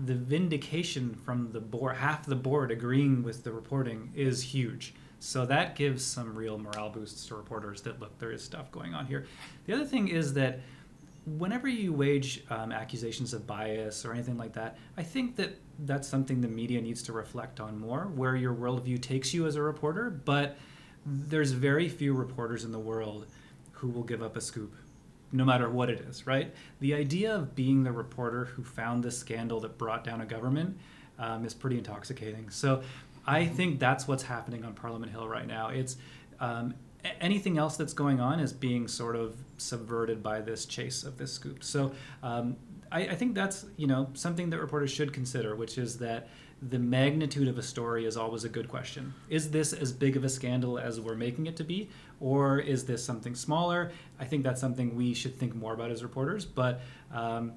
the 0.05 0.15
vindication 0.15 1.15
from 1.15 1.51
the 1.53 1.61
board, 1.61 1.97
half 1.97 2.27
the 2.27 2.37
board 2.37 2.71
agreeing 2.71 3.23
with 3.23 3.43
the 3.43 3.53
reporting, 3.53 4.13
is 4.15 4.43
huge. 4.43 4.95
So 5.19 5.47
that 5.47 5.77
gives 5.77 6.05
some 6.05 6.35
real 6.35 6.59
morale 6.59 6.91
boosts 6.91 7.27
to 7.29 7.35
reporters 7.35 7.81
that 7.83 7.99
look, 7.99 8.19
there 8.19 8.31
is 8.31 8.45
stuff 8.45 8.71
going 8.71 8.95
on 8.95 9.07
here. 9.07 9.27
The 9.65 9.73
other 9.73 9.87
thing 9.87 10.09
is 10.09 10.35
that 10.35 10.61
whenever 11.27 11.69
you 11.69 11.93
wage 11.93 12.45
um, 12.51 12.73
accusations 12.73 13.35
of 13.35 13.47
bias 13.47 14.05
or 14.05 14.13
anything 14.13 14.37
like 14.37 14.53
that, 14.55 14.79
I 14.97 15.03
think 15.03 15.37
that 15.37 15.59
that's 15.81 16.09
something 16.09 16.41
the 16.41 16.49
media 16.49 16.81
needs 16.81 17.03
to 17.05 17.13
reflect 17.13 17.61
on 17.61 17.79
more, 17.79 18.05
where 18.15 18.37
your 18.37 18.55
worldview 18.55 19.03
takes 19.03 19.35
you 19.35 19.47
as 19.47 19.57
a 19.57 19.63
reporter. 19.63 20.11
But 20.11 20.57
there's 21.05 21.53
very 21.53 21.89
few 21.89 22.15
reporters 22.15 22.65
in 22.65 22.73
the 22.73 22.79
world 22.79 23.27
who 23.73 23.89
will 23.89 24.05
give 24.05 24.23
up 24.23 24.37
a 24.37 24.41
scoop 24.41 24.75
no 25.33 25.45
matter 25.45 25.69
what 25.69 25.91
it 25.91 26.01
is, 26.01 26.27
right? 26.27 26.55
The 26.81 26.95
idea 26.95 27.35
of 27.35 27.55
being 27.55 27.83
the 27.83 27.93
reporter 27.93 28.45
who 28.45 28.63
found 28.63 29.03
this 29.03 29.19
scandal 29.19 29.61
that 29.61 29.77
brought 29.77 30.05
down 30.05 30.21
a 30.21 30.27
government 30.27 30.79
um, 31.19 31.45
is 31.45 31.53
pretty 31.53 31.79
intoxicating. 31.79 32.49
So 32.51 32.83
I 33.27 33.47
think 33.47 33.81
that's 33.81 34.07
what's 34.07 34.23
happening 34.23 34.65
on 34.65 34.75
Parliament 34.75 35.11
Hill 35.11 35.29
right 35.29 35.47
now. 35.47 35.69
It's 35.69 35.97
um, 36.39 36.75
anything 37.21 37.59
else 37.59 37.77
that's 37.77 37.93
going 37.93 38.21
on 38.21 38.41
is 38.41 38.53
being 38.53 38.89
sort 38.89 39.17
of 39.17 39.37
subverted 39.59 40.23
by 40.23 40.41
this 40.41 40.67
chase 40.67 41.05
of 41.05 41.19
this 41.19 41.33
scoop. 41.33 41.65
So 41.65 41.93
um, 42.23 42.57
I, 42.91 43.01
I, 43.09 43.15
think 43.15 43.35
that's 43.35 43.67
you 43.77 43.87
know 43.87 44.09
something 44.15 44.51
that 44.51 44.61
reporters 44.61 44.91
should 44.91 45.13
consider, 45.13 45.57
which 45.57 45.79
is 45.79 45.99
that 45.99 46.29
the 46.63 46.79
magnitude 46.79 47.49
of 47.49 47.59
a 47.59 47.63
story 47.63 48.07
is 48.07 48.17
always 48.17 48.45
a 48.45 48.49
good 48.49 48.69
question. 48.69 49.13
Is 49.29 49.51
this 49.51 49.73
as 49.73 49.93
big 49.93 50.17
of 50.17 50.25
a 50.25 50.29
scandal 50.29 50.79
as 50.79 51.01
we're 51.01 51.15
making 51.15 51.47
it 51.47 51.57
to 51.57 51.65
be, 51.65 51.91
or 52.21 52.59
is 52.59 52.85
this 52.85 53.05
something 53.05 53.35
smaller? 53.35 53.93
I 54.19 54.25
think 54.25 54.43
that's 54.43 54.61
something 54.61 54.97
we 54.97 55.13
should 55.13 55.39
think 55.39 55.55
more 55.55 55.75
about 55.75 55.91
as 55.91 56.03
reporters. 56.03 56.45
But 56.47 56.81
um, 57.13 57.53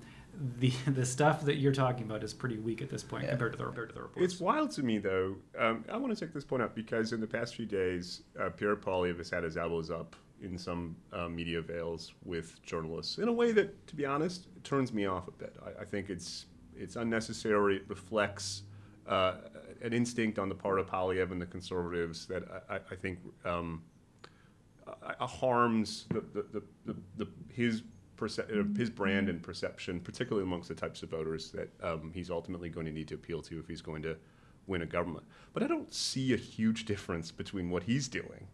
the 0.60 0.69
the 0.88 1.06
stuff 1.06 1.41
that 1.43 1.56
you're 1.58 1.73
talking 1.73 2.04
about 2.04 2.23
is 2.23 2.34
pretty 2.34 2.58
weak 2.58 2.82
at 2.82 2.89
this 2.89 3.04
point 3.04 3.23
Yeah. 3.23 3.32
compared 3.32 3.52
to 3.54 3.58
the 3.58 3.63
compared 3.65 3.89
to 3.89 3.95
the 3.95 4.02
reports. 4.02 4.34
It's 4.34 4.41
wild 4.41 4.71
to 4.71 4.84
me, 4.84 4.97
though. 4.97 5.36
Um, 5.58 5.84
I 5.91 5.97
want 5.97 6.15
to 6.17 6.19
take 6.25 6.34
this 6.34 6.45
point 6.45 6.62
up 6.63 6.75
because 6.75 7.13
in 7.13 7.19
the 7.21 7.28
past 7.28 7.56
few 7.56 7.65
days, 7.65 8.21
uh, 8.39 8.49
Pierre 8.49 8.75
Poilievre 8.75 9.17
has 9.17 9.30
had 9.30 9.43
his 9.43 9.58
elbows 9.58 9.91
up 9.91 10.15
in 10.41 10.58
some 10.58 10.95
uh, 11.12 11.28
media 11.28 11.62
veils 11.62 12.13
with 12.23 12.62
journalists 12.63 13.17
in 13.17 13.28
a 13.28 13.34
way 13.34 13.52
that, 13.52 13.86
to 13.88 13.95
be 13.95 14.06
honest, 14.06 14.47
turns 14.63 14.93
me 14.93 15.06
off 15.06 15.28
a 15.28 15.32
bit. 15.32 15.56
I, 15.65 15.82
I 15.82 15.86
think 15.86 16.10
it's 16.10 16.45
it's 16.78 16.95
unnecessary. 16.95 17.75
It 17.78 17.84
reflects 17.89 18.63
uh, 19.08 19.34
an 19.82 19.91
instinct 19.91 20.39
on 20.39 20.47
the 20.47 20.56
part 20.56 20.80
of 20.80 20.88
Poilievre 20.88 21.32
and 21.32 21.41
the 21.41 21.45
conservatives 21.45 22.25
that 22.28 22.43
I, 22.69 22.75
I- 22.75 22.80
I 22.91 22.95
think 22.95 23.19
um, 23.43 23.82
uh, 24.88 25.28
harms 25.28 26.06
the, 26.10 26.21
the, 26.34 26.45
the, 26.54 26.63
the, 26.86 26.95
the, 27.17 27.28
his 27.54 27.84
perce- 28.19 28.39
uh, 28.39 28.63
his 28.77 28.89
brand 28.89 29.29
and 29.29 29.41
perception, 29.41 29.99
particularly 29.99 30.45
amongst 30.45 30.67
the 30.67 30.75
types 30.75 31.01
of 31.03 31.10
voters 31.10 31.51
that 31.51 31.69
um, 31.82 32.12
he's 32.13 32.29
ultimately 32.29 32.69
going 32.69 32.86
to 32.86 32.91
need 32.91 33.08
to 33.08 33.15
appeal 33.15 33.41
to 33.43 33.60
if 33.60 33.67
he's 33.67 33.82
going 33.82 34.01
to 34.03 34.17
win 34.67 34.82
a 34.82 34.86
government. 34.86 35.25
But 35.53 35.63
I 35.63 35.67
don't 35.67 35.91
see 35.93 36.34
a 36.34 36.38
huge 36.38 36.86
difference 36.86 37.32
between 37.32 37.69
what 37.69 37.84
he's 37.84 38.08
doing 38.08 38.47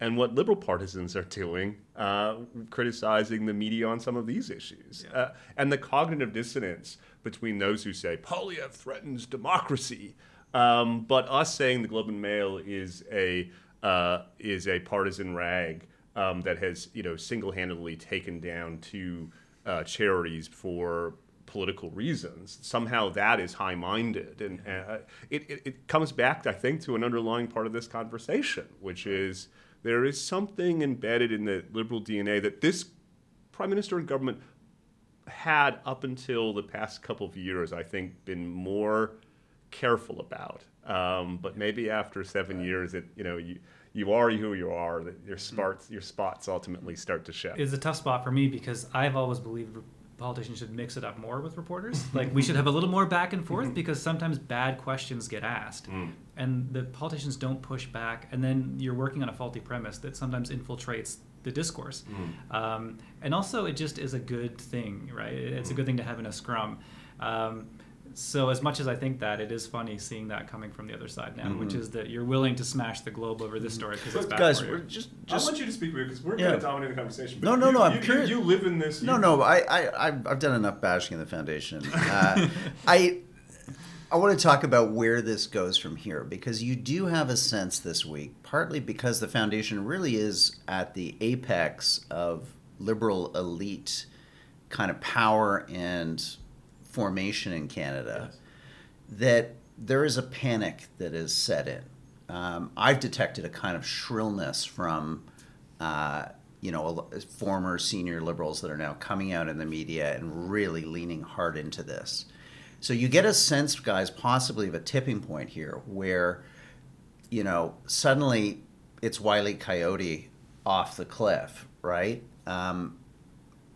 and 0.00 0.16
what 0.16 0.34
liberal 0.34 0.56
partisans 0.56 1.14
are 1.14 1.22
doing, 1.22 1.76
uh, 1.94 2.38
criticizing 2.70 3.46
the 3.46 3.52
media 3.52 3.86
on 3.86 4.00
some 4.00 4.16
of 4.16 4.26
these 4.26 4.50
issues, 4.50 5.06
uh, 5.14 5.32
and 5.56 5.70
the 5.70 5.78
cognitive 5.78 6.32
dissonance 6.32 6.98
between 7.22 7.58
those 7.58 7.84
who 7.84 7.92
say 7.92 8.16
Poilievre 8.16 8.72
threatens 8.72 9.26
democracy, 9.26 10.16
um, 10.54 11.04
but 11.04 11.28
us 11.28 11.54
saying 11.54 11.82
the 11.82 11.88
Globe 11.88 12.08
and 12.08 12.20
Mail 12.20 12.58
is 12.58 13.04
a 13.12 13.48
uh, 13.84 14.22
is 14.38 14.66
a 14.68 14.80
partisan 14.80 15.34
rag 15.36 15.86
um, 16.16 16.40
that 16.42 16.58
has 16.58 16.88
you 16.94 17.02
know 17.02 17.16
single-handedly 17.16 17.96
taken 17.96 18.40
down 18.40 18.78
two 18.78 19.30
uh, 19.66 19.82
charities 19.84 20.48
for 20.48 21.14
political 21.46 21.90
reasons. 21.90 22.58
Somehow 22.62 23.10
that 23.10 23.40
is 23.40 23.54
high-minded, 23.54 24.40
and 24.40 24.60
uh, 24.66 24.98
it, 25.30 25.50
it, 25.50 25.62
it 25.64 25.86
comes 25.86 26.12
back, 26.12 26.46
I 26.46 26.52
think, 26.52 26.80
to 26.82 26.94
an 26.96 27.04
underlying 27.04 27.48
part 27.48 27.66
of 27.66 27.72
this 27.72 27.86
conversation, 27.86 28.66
which 28.80 29.06
is 29.06 29.48
there 29.82 30.04
is 30.04 30.20
something 30.20 30.82
embedded 30.82 31.32
in 31.32 31.44
the 31.44 31.64
liberal 31.72 32.00
DNA 32.00 32.40
that 32.42 32.60
this 32.60 32.86
prime 33.50 33.70
minister 33.70 33.98
and 33.98 34.06
government 34.06 34.40
had 35.28 35.78
up 35.84 36.04
until 36.04 36.52
the 36.52 36.62
past 36.62 37.02
couple 37.02 37.26
of 37.26 37.36
years, 37.36 37.72
I 37.72 37.82
think, 37.82 38.24
been 38.24 38.48
more 38.48 39.12
careful 39.70 40.20
about. 40.20 40.62
Um, 40.84 41.38
but 41.40 41.56
maybe 41.56 41.90
after 41.90 42.24
seven 42.24 42.62
years, 42.62 42.94
it 42.94 43.04
you 43.16 43.24
know 43.24 43.36
you 43.36 43.58
you 43.92 44.12
are 44.12 44.30
who 44.30 44.54
you 44.54 44.70
are. 44.70 45.02
Your 45.26 45.38
spots 45.38 45.90
your 45.90 46.00
spots 46.00 46.48
ultimately 46.48 46.96
start 46.96 47.24
to 47.26 47.32
show. 47.32 47.54
It's 47.56 47.72
a 47.72 47.78
tough 47.78 47.96
spot 47.96 48.24
for 48.24 48.30
me 48.30 48.48
because 48.48 48.86
I've 48.94 49.16
always 49.16 49.38
believed 49.38 49.76
politicians 50.18 50.58
should 50.58 50.72
mix 50.74 50.96
it 50.96 51.04
up 51.04 51.18
more 51.18 51.40
with 51.40 51.56
reporters. 51.56 52.04
Like 52.14 52.32
we 52.34 52.42
should 52.42 52.56
have 52.56 52.66
a 52.66 52.70
little 52.70 52.88
more 52.88 53.06
back 53.06 53.32
and 53.32 53.46
forth 53.46 53.74
because 53.80 54.00
sometimes 54.00 54.38
bad 54.38 54.78
questions 54.78 55.28
get 55.28 55.42
asked, 55.42 55.88
and 56.36 56.72
the 56.72 56.84
politicians 56.84 57.36
don't 57.36 57.60
push 57.60 57.86
back, 57.86 58.28
and 58.32 58.42
then 58.42 58.76
you're 58.78 58.94
working 58.94 59.22
on 59.22 59.28
a 59.28 59.32
faulty 59.32 59.60
premise 59.60 59.98
that 59.98 60.16
sometimes 60.16 60.50
infiltrates 60.50 61.16
the 61.42 61.50
discourse. 61.50 62.04
Um, 62.50 62.98
and 63.20 63.34
also, 63.34 63.66
it 63.66 63.72
just 63.72 63.98
is 63.98 64.14
a 64.14 64.18
good 64.18 64.58
thing, 64.58 65.10
right? 65.12 65.32
It's 65.32 65.70
a 65.70 65.74
good 65.74 65.86
thing 65.86 65.96
to 65.96 66.04
have 66.04 66.18
in 66.20 66.26
a 66.26 66.32
scrum. 66.32 66.78
Um, 67.18 67.68
so 68.14 68.48
as 68.50 68.62
much 68.62 68.80
as 68.80 68.88
I 68.88 68.94
think 68.94 69.20
that, 69.20 69.40
it 69.40 69.50
is 69.52 69.66
funny 69.66 69.98
seeing 69.98 70.28
that 70.28 70.48
coming 70.48 70.70
from 70.70 70.86
the 70.86 70.94
other 70.94 71.08
side 71.08 71.36
now, 71.36 71.48
which 71.50 71.74
is 71.74 71.90
that 71.90 72.10
you're 72.10 72.24
willing 72.24 72.54
to 72.56 72.64
smash 72.64 73.00
the 73.02 73.10
globe 73.10 73.42
over 73.42 73.58
this 73.60 73.74
story 73.74 73.96
because 73.96 74.14
it's 74.14 74.26
bad 74.26 74.38
Guys, 74.38 74.60
for 74.60 74.66
you. 74.66 74.72
we're 74.72 74.78
just 74.80 75.10
I 75.30 75.36
want 75.38 75.58
you 75.58 75.66
to 75.66 75.72
speak 75.72 75.94
because 75.94 76.22
we're 76.22 76.38
Yeah. 76.38 76.48
going 76.48 76.60
to 76.60 76.66
dominate 76.66 76.90
the 76.90 76.96
conversation. 76.96 77.40
but 77.40 77.46
No, 77.48 77.54
no, 77.56 77.66
you- 77.66 77.72
no, 77.72 77.82
I'm 77.82 77.92
you, 77.92 77.98
you- 77.98 78.04
curious. 78.04 78.30
You, 78.30 78.40
live 78.40 78.64
in 78.66 78.78
this. 78.78 79.02
No, 79.02 79.14
you- 79.14 79.20
no, 79.20 79.42
I, 79.42 79.58
I, 79.68 80.06
I've, 80.08 80.26
I've 80.26 80.38
done 80.38 80.54
enough 80.54 80.80
bashing 80.80 81.14
in 81.14 81.20
the 81.20 81.26
foundation. 81.26 81.82
Uh, 81.94 82.48
I, 82.86 83.18
I 84.10 84.16
want 84.16 84.38
to 84.38 84.42
talk 84.42 84.62
about 84.64 84.92
where 84.92 85.22
this 85.22 85.46
goes 85.46 85.78
from 85.78 85.96
here 85.96 86.22
because 86.24 86.62
you 86.62 86.76
do 86.76 87.06
have 87.06 87.30
a 87.30 87.36
sense 87.36 87.78
this 87.78 88.04
week, 88.04 88.42
partly 88.42 88.78
because 88.80 89.20
the 89.20 89.28
foundation 89.28 89.84
really 89.86 90.16
is 90.16 90.56
at 90.68 90.92
the 90.94 91.16
apex 91.22 92.04
of 92.10 92.52
liberal 92.78 93.34
elite 93.36 94.04
kind 94.68 94.90
of 94.90 95.00
power 95.00 95.66
and 95.72 96.36
formation 96.92 97.52
in 97.52 97.68
Canada, 97.68 98.30
that 99.08 99.54
there 99.76 100.04
is 100.04 100.16
a 100.16 100.22
panic 100.22 100.84
that 100.98 101.14
is 101.14 101.34
set 101.34 101.66
in. 101.66 101.82
Um, 102.28 102.70
I've 102.76 103.00
detected 103.00 103.44
a 103.44 103.48
kind 103.48 103.76
of 103.76 103.84
shrillness 103.84 104.64
from, 104.64 105.24
uh, 105.80 106.26
you 106.60 106.70
know, 106.70 107.08
former 107.36 107.78
senior 107.78 108.20
liberals 108.20 108.60
that 108.60 108.70
are 108.70 108.76
now 108.76 108.94
coming 108.94 109.32
out 109.32 109.48
in 109.48 109.58
the 109.58 109.66
media 109.66 110.14
and 110.16 110.50
really 110.50 110.84
leaning 110.84 111.22
hard 111.22 111.56
into 111.56 111.82
this. 111.82 112.26
So 112.80 112.92
you 112.92 113.08
get 113.08 113.24
a 113.24 113.34
sense, 113.34 113.78
guys, 113.78 114.10
possibly 114.10 114.68
of 114.68 114.74
a 114.74 114.80
tipping 114.80 115.20
point 115.20 115.50
here 115.50 115.82
where, 115.86 116.42
you 117.30 117.44
know, 117.44 117.74
suddenly 117.86 118.60
it's 119.02 119.20
Wiley 119.20 119.54
Coyote 119.54 120.30
off 120.64 120.96
the 120.96 121.04
cliff, 121.04 121.66
right? 121.82 122.22
Um, 122.46 122.98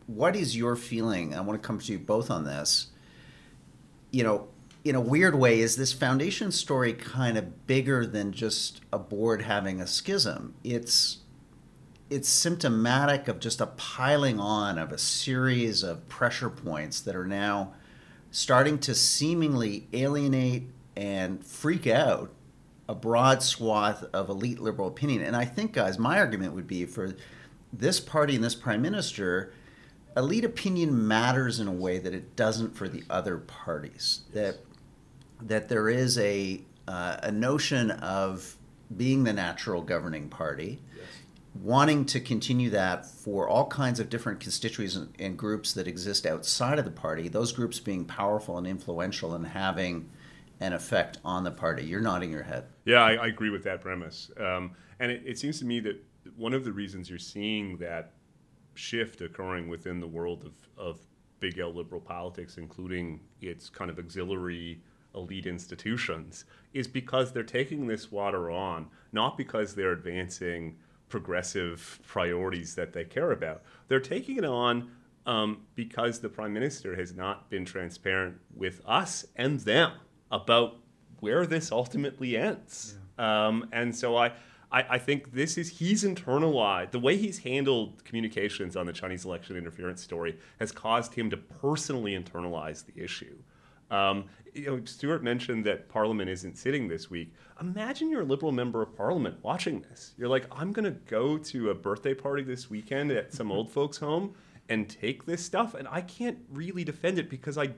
what 0.07 0.37
is 0.37 0.57
your 0.57 0.77
feeling? 0.77 1.35
I 1.35 1.41
want 1.41 1.61
to 1.61 1.67
come 1.67 1.79
to 1.79 1.93
you 1.93 1.99
both 1.99 2.31
on 2.31 2.45
this. 2.45 2.89
You 4.11 4.25
know, 4.25 4.49
in 4.85 4.95
a 4.95 5.01
weird 5.01 5.35
way, 5.35 5.61
is 5.61 5.77
this 5.77 5.93
foundation 5.93 6.53
story 6.53 6.93
kind 6.93 7.37
of 7.37 7.67
bigger 7.67 8.07
than 8.07 8.33
just 8.33 8.81
a 8.93 8.99
board 8.99 9.43
having 9.43 9.81
a 9.81 9.87
schism? 9.87 10.55
It's 10.63 11.19
it's 12.09 12.29
symptomatic 12.29 13.27
of 13.27 13.41
just 13.41 13.61
a 13.61 13.67
piling 13.67 14.39
on 14.39 14.79
of 14.79 14.93
a 14.93 14.99
series 14.99 15.83
of 15.83 16.09
pressure 16.09 16.49
points 16.49 17.01
that 17.01 17.17
are 17.17 17.27
now 17.27 17.73
starting 18.31 18.79
to 18.79 18.95
seemingly 18.95 19.89
alienate 19.93 20.71
and 20.97 21.45
freak 21.45 21.87
out 21.87 22.33
a 22.89 22.95
broad 22.95 23.43
swath 23.43 24.05
of 24.13 24.29
elite 24.29 24.61
liberal 24.61 24.89
opinion. 24.89 25.23
And 25.23 25.35
I 25.35 25.45
think, 25.45 25.73
guys, 25.73 25.99
my 25.99 26.19
argument 26.19 26.53
would 26.55 26.67
be 26.67 26.87
for 26.87 27.17
this 27.73 27.99
party 27.99 28.37
and 28.37 28.45
this 28.45 28.55
prime 28.55 28.83
minister, 28.83 29.53
elite 30.17 30.45
opinion 30.45 31.07
matters 31.07 31.61
in 31.61 31.69
a 31.69 31.73
way 31.73 31.99
that 31.99 32.15
it 32.15 32.37
doesn't 32.37 32.75
for 32.75 32.89
the 32.89 33.05
other 33.11 33.39
parties. 33.39 34.23
That 34.33 34.59
that 35.43 35.69
there 35.69 35.89
is 35.89 36.19
a 36.19 36.63
uh, 36.89 37.19
a 37.23 37.33
notion 37.33 37.91
of 37.91 38.57
being 38.97 39.25
the 39.25 39.33
natural 39.33 39.83
governing 39.83 40.29
party, 40.29 40.81
wanting 41.55 42.05
to 42.07 42.21
continue 42.21 42.71
that 42.71 43.05
for 43.05 43.49
all 43.49 43.67
kinds 43.67 43.99
of 43.99 44.09
different 44.09 44.41
constituencies 44.41 44.97
and, 44.97 45.13
and 45.19 45.37
groups 45.37 45.73
that 45.73 45.89
exist 45.89 46.25
outside 46.25 46.79
of 46.79 46.85
the 46.85 46.91
party. 46.91 47.29
Those 47.29 47.53
groups 47.53 47.81
being 47.81 48.05
powerful 48.05 48.57
and 48.59 48.67
influential 48.67 49.35
and 49.35 49.47
having 49.47 50.09
an 50.61 50.73
effect 50.73 51.19
on 51.25 51.45
the 51.45 51.51
party. 51.51 51.85
You're 51.85 52.01
nodding 52.01 52.31
your 52.31 52.45
head. 52.45 52.65
Yeah, 52.85 53.03
I, 53.03 53.15
I 53.15 53.27
agree 53.27 53.51
with 53.51 53.65
that 53.65 53.81
premise. 53.81 54.31
Um, 54.39 54.73
and 54.99 55.11
it, 55.11 55.23
it 55.27 55.39
seems 55.39 55.59
to 55.59 55.65
me 55.67 55.81
that 55.81 56.03
one 56.37 56.55
of 56.55 56.65
the 56.65 56.73
reasons 56.73 57.11
you're 57.11 57.19
seeing 57.19 57.77
that 57.79 58.13
shift 58.77 59.21
occurring 59.21 59.69
within 59.69 60.01
the 60.01 60.07
world 60.07 60.45
of, 60.45 60.53
of 60.79 61.01
big 61.41 61.59
L 61.59 61.73
liberal 61.73 62.01
politics, 62.01 62.59
including 62.59 63.21
its 63.41 63.69
kind 63.69 63.91
of 63.91 63.99
auxiliary 63.99 64.81
elite 65.15 65.47
institutions, 65.47 66.45
is 66.73 66.87
because 66.87 67.33
they're 67.33 67.43
taking 67.43 67.87
this 67.87 68.13
water 68.13 68.51
on, 68.51 68.87
not 69.13 69.37
because 69.37 69.75
they're 69.75 69.93
advancing 69.93 70.77
progressive 71.09 72.01
priorities 72.07 72.75
that 72.75 72.93
they 72.93 73.05
care 73.05 73.33
about. 73.33 73.63
They're 73.89 74.01
taking 74.01 74.37
it 74.37 74.45
on 74.45 74.91
um, 75.25 75.63
because 75.75 76.21
the 76.21 76.29
prime 76.29 76.53
minister 76.53 76.97
has 76.97 77.15
not 77.15 77.49
been 77.51 77.65
transparent 77.65 78.37
with 78.55 78.81
us 78.87 79.25
and 79.37 79.61
them 79.61 79.93
about 80.31 80.77
where 81.21 81.47
this 81.47 81.73
ultimately 81.73 82.37
ends. 82.37 82.99
Um, 83.19 83.69
and 83.73 83.95
so 83.95 84.17
I, 84.17 84.33
I, 84.77 84.85
I 84.91 84.99
think 84.99 85.33
this 85.33 85.57
is 85.57 85.79
he's 85.79 86.05
internalized 86.05 86.91
the 86.91 86.99
way 86.99 87.17
he's 87.17 87.39
handled 87.39 88.05
communications 88.05 88.77
on 88.77 88.85
the 88.85 88.93
Chinese 88.93 89.25
election 89.25 89.57
interference 89.57 90.03
story 90.03 90.39
has 90.61 90.71
caused 90.71 91.15
him 91.15 91.31
to 91.31 91.37
personally 91.39 92.13
internalize 92.13 92.85
the 92.85 93.03
issue. 93.03 93.37
Um, 93.91 94.25
you 94.53 94.67
know, 94.67 94.85
Stuart 94.85 95.23
mentioned 95.23 95.65
that 95.65 95.89
Parliament 95.89 96.29
isn't 96.29 96.59
sitting 96.59 96.89
this 96.89 97.09
week. 97.09 97.33
Imagine 97.59 98.11
you're 98.11 98.21
a 98.21 98.27
Liberal 98.27 98.53
member 98.53 98.83
of 98.83 98.95
Parliament 98.95 99.39
watching 99.43 99.81
this. 99.89 100.13
You're 100.19 100.29
like, 100.29 100.47
I'm 100.51 100.73
going 100.73 100.85
to 100.85 100.99
go 101.09 101.39
to 101.39 101.71
a 101.71 101.75
birthday 101.75 102.13
party 102.13 102.43
this 102.43 102.69
weekend 102.69 103.11
at 103.13 103.33
some 103.33 103.51
old 103.51 103.71
folks' 103.71 103.97
home 103.97 104.35
and 104.69 104.89
take 104.91 105.25
this 105.25 105.43
stuff, 105.43 105.75
and 105.75 105.89
I 105.89 106.03
can't 106.03 106.39
really 106.53 106.85
defend 106.85 107.19
it 107.19 107.31
because 107.31 107.57
I, 107.57 107.71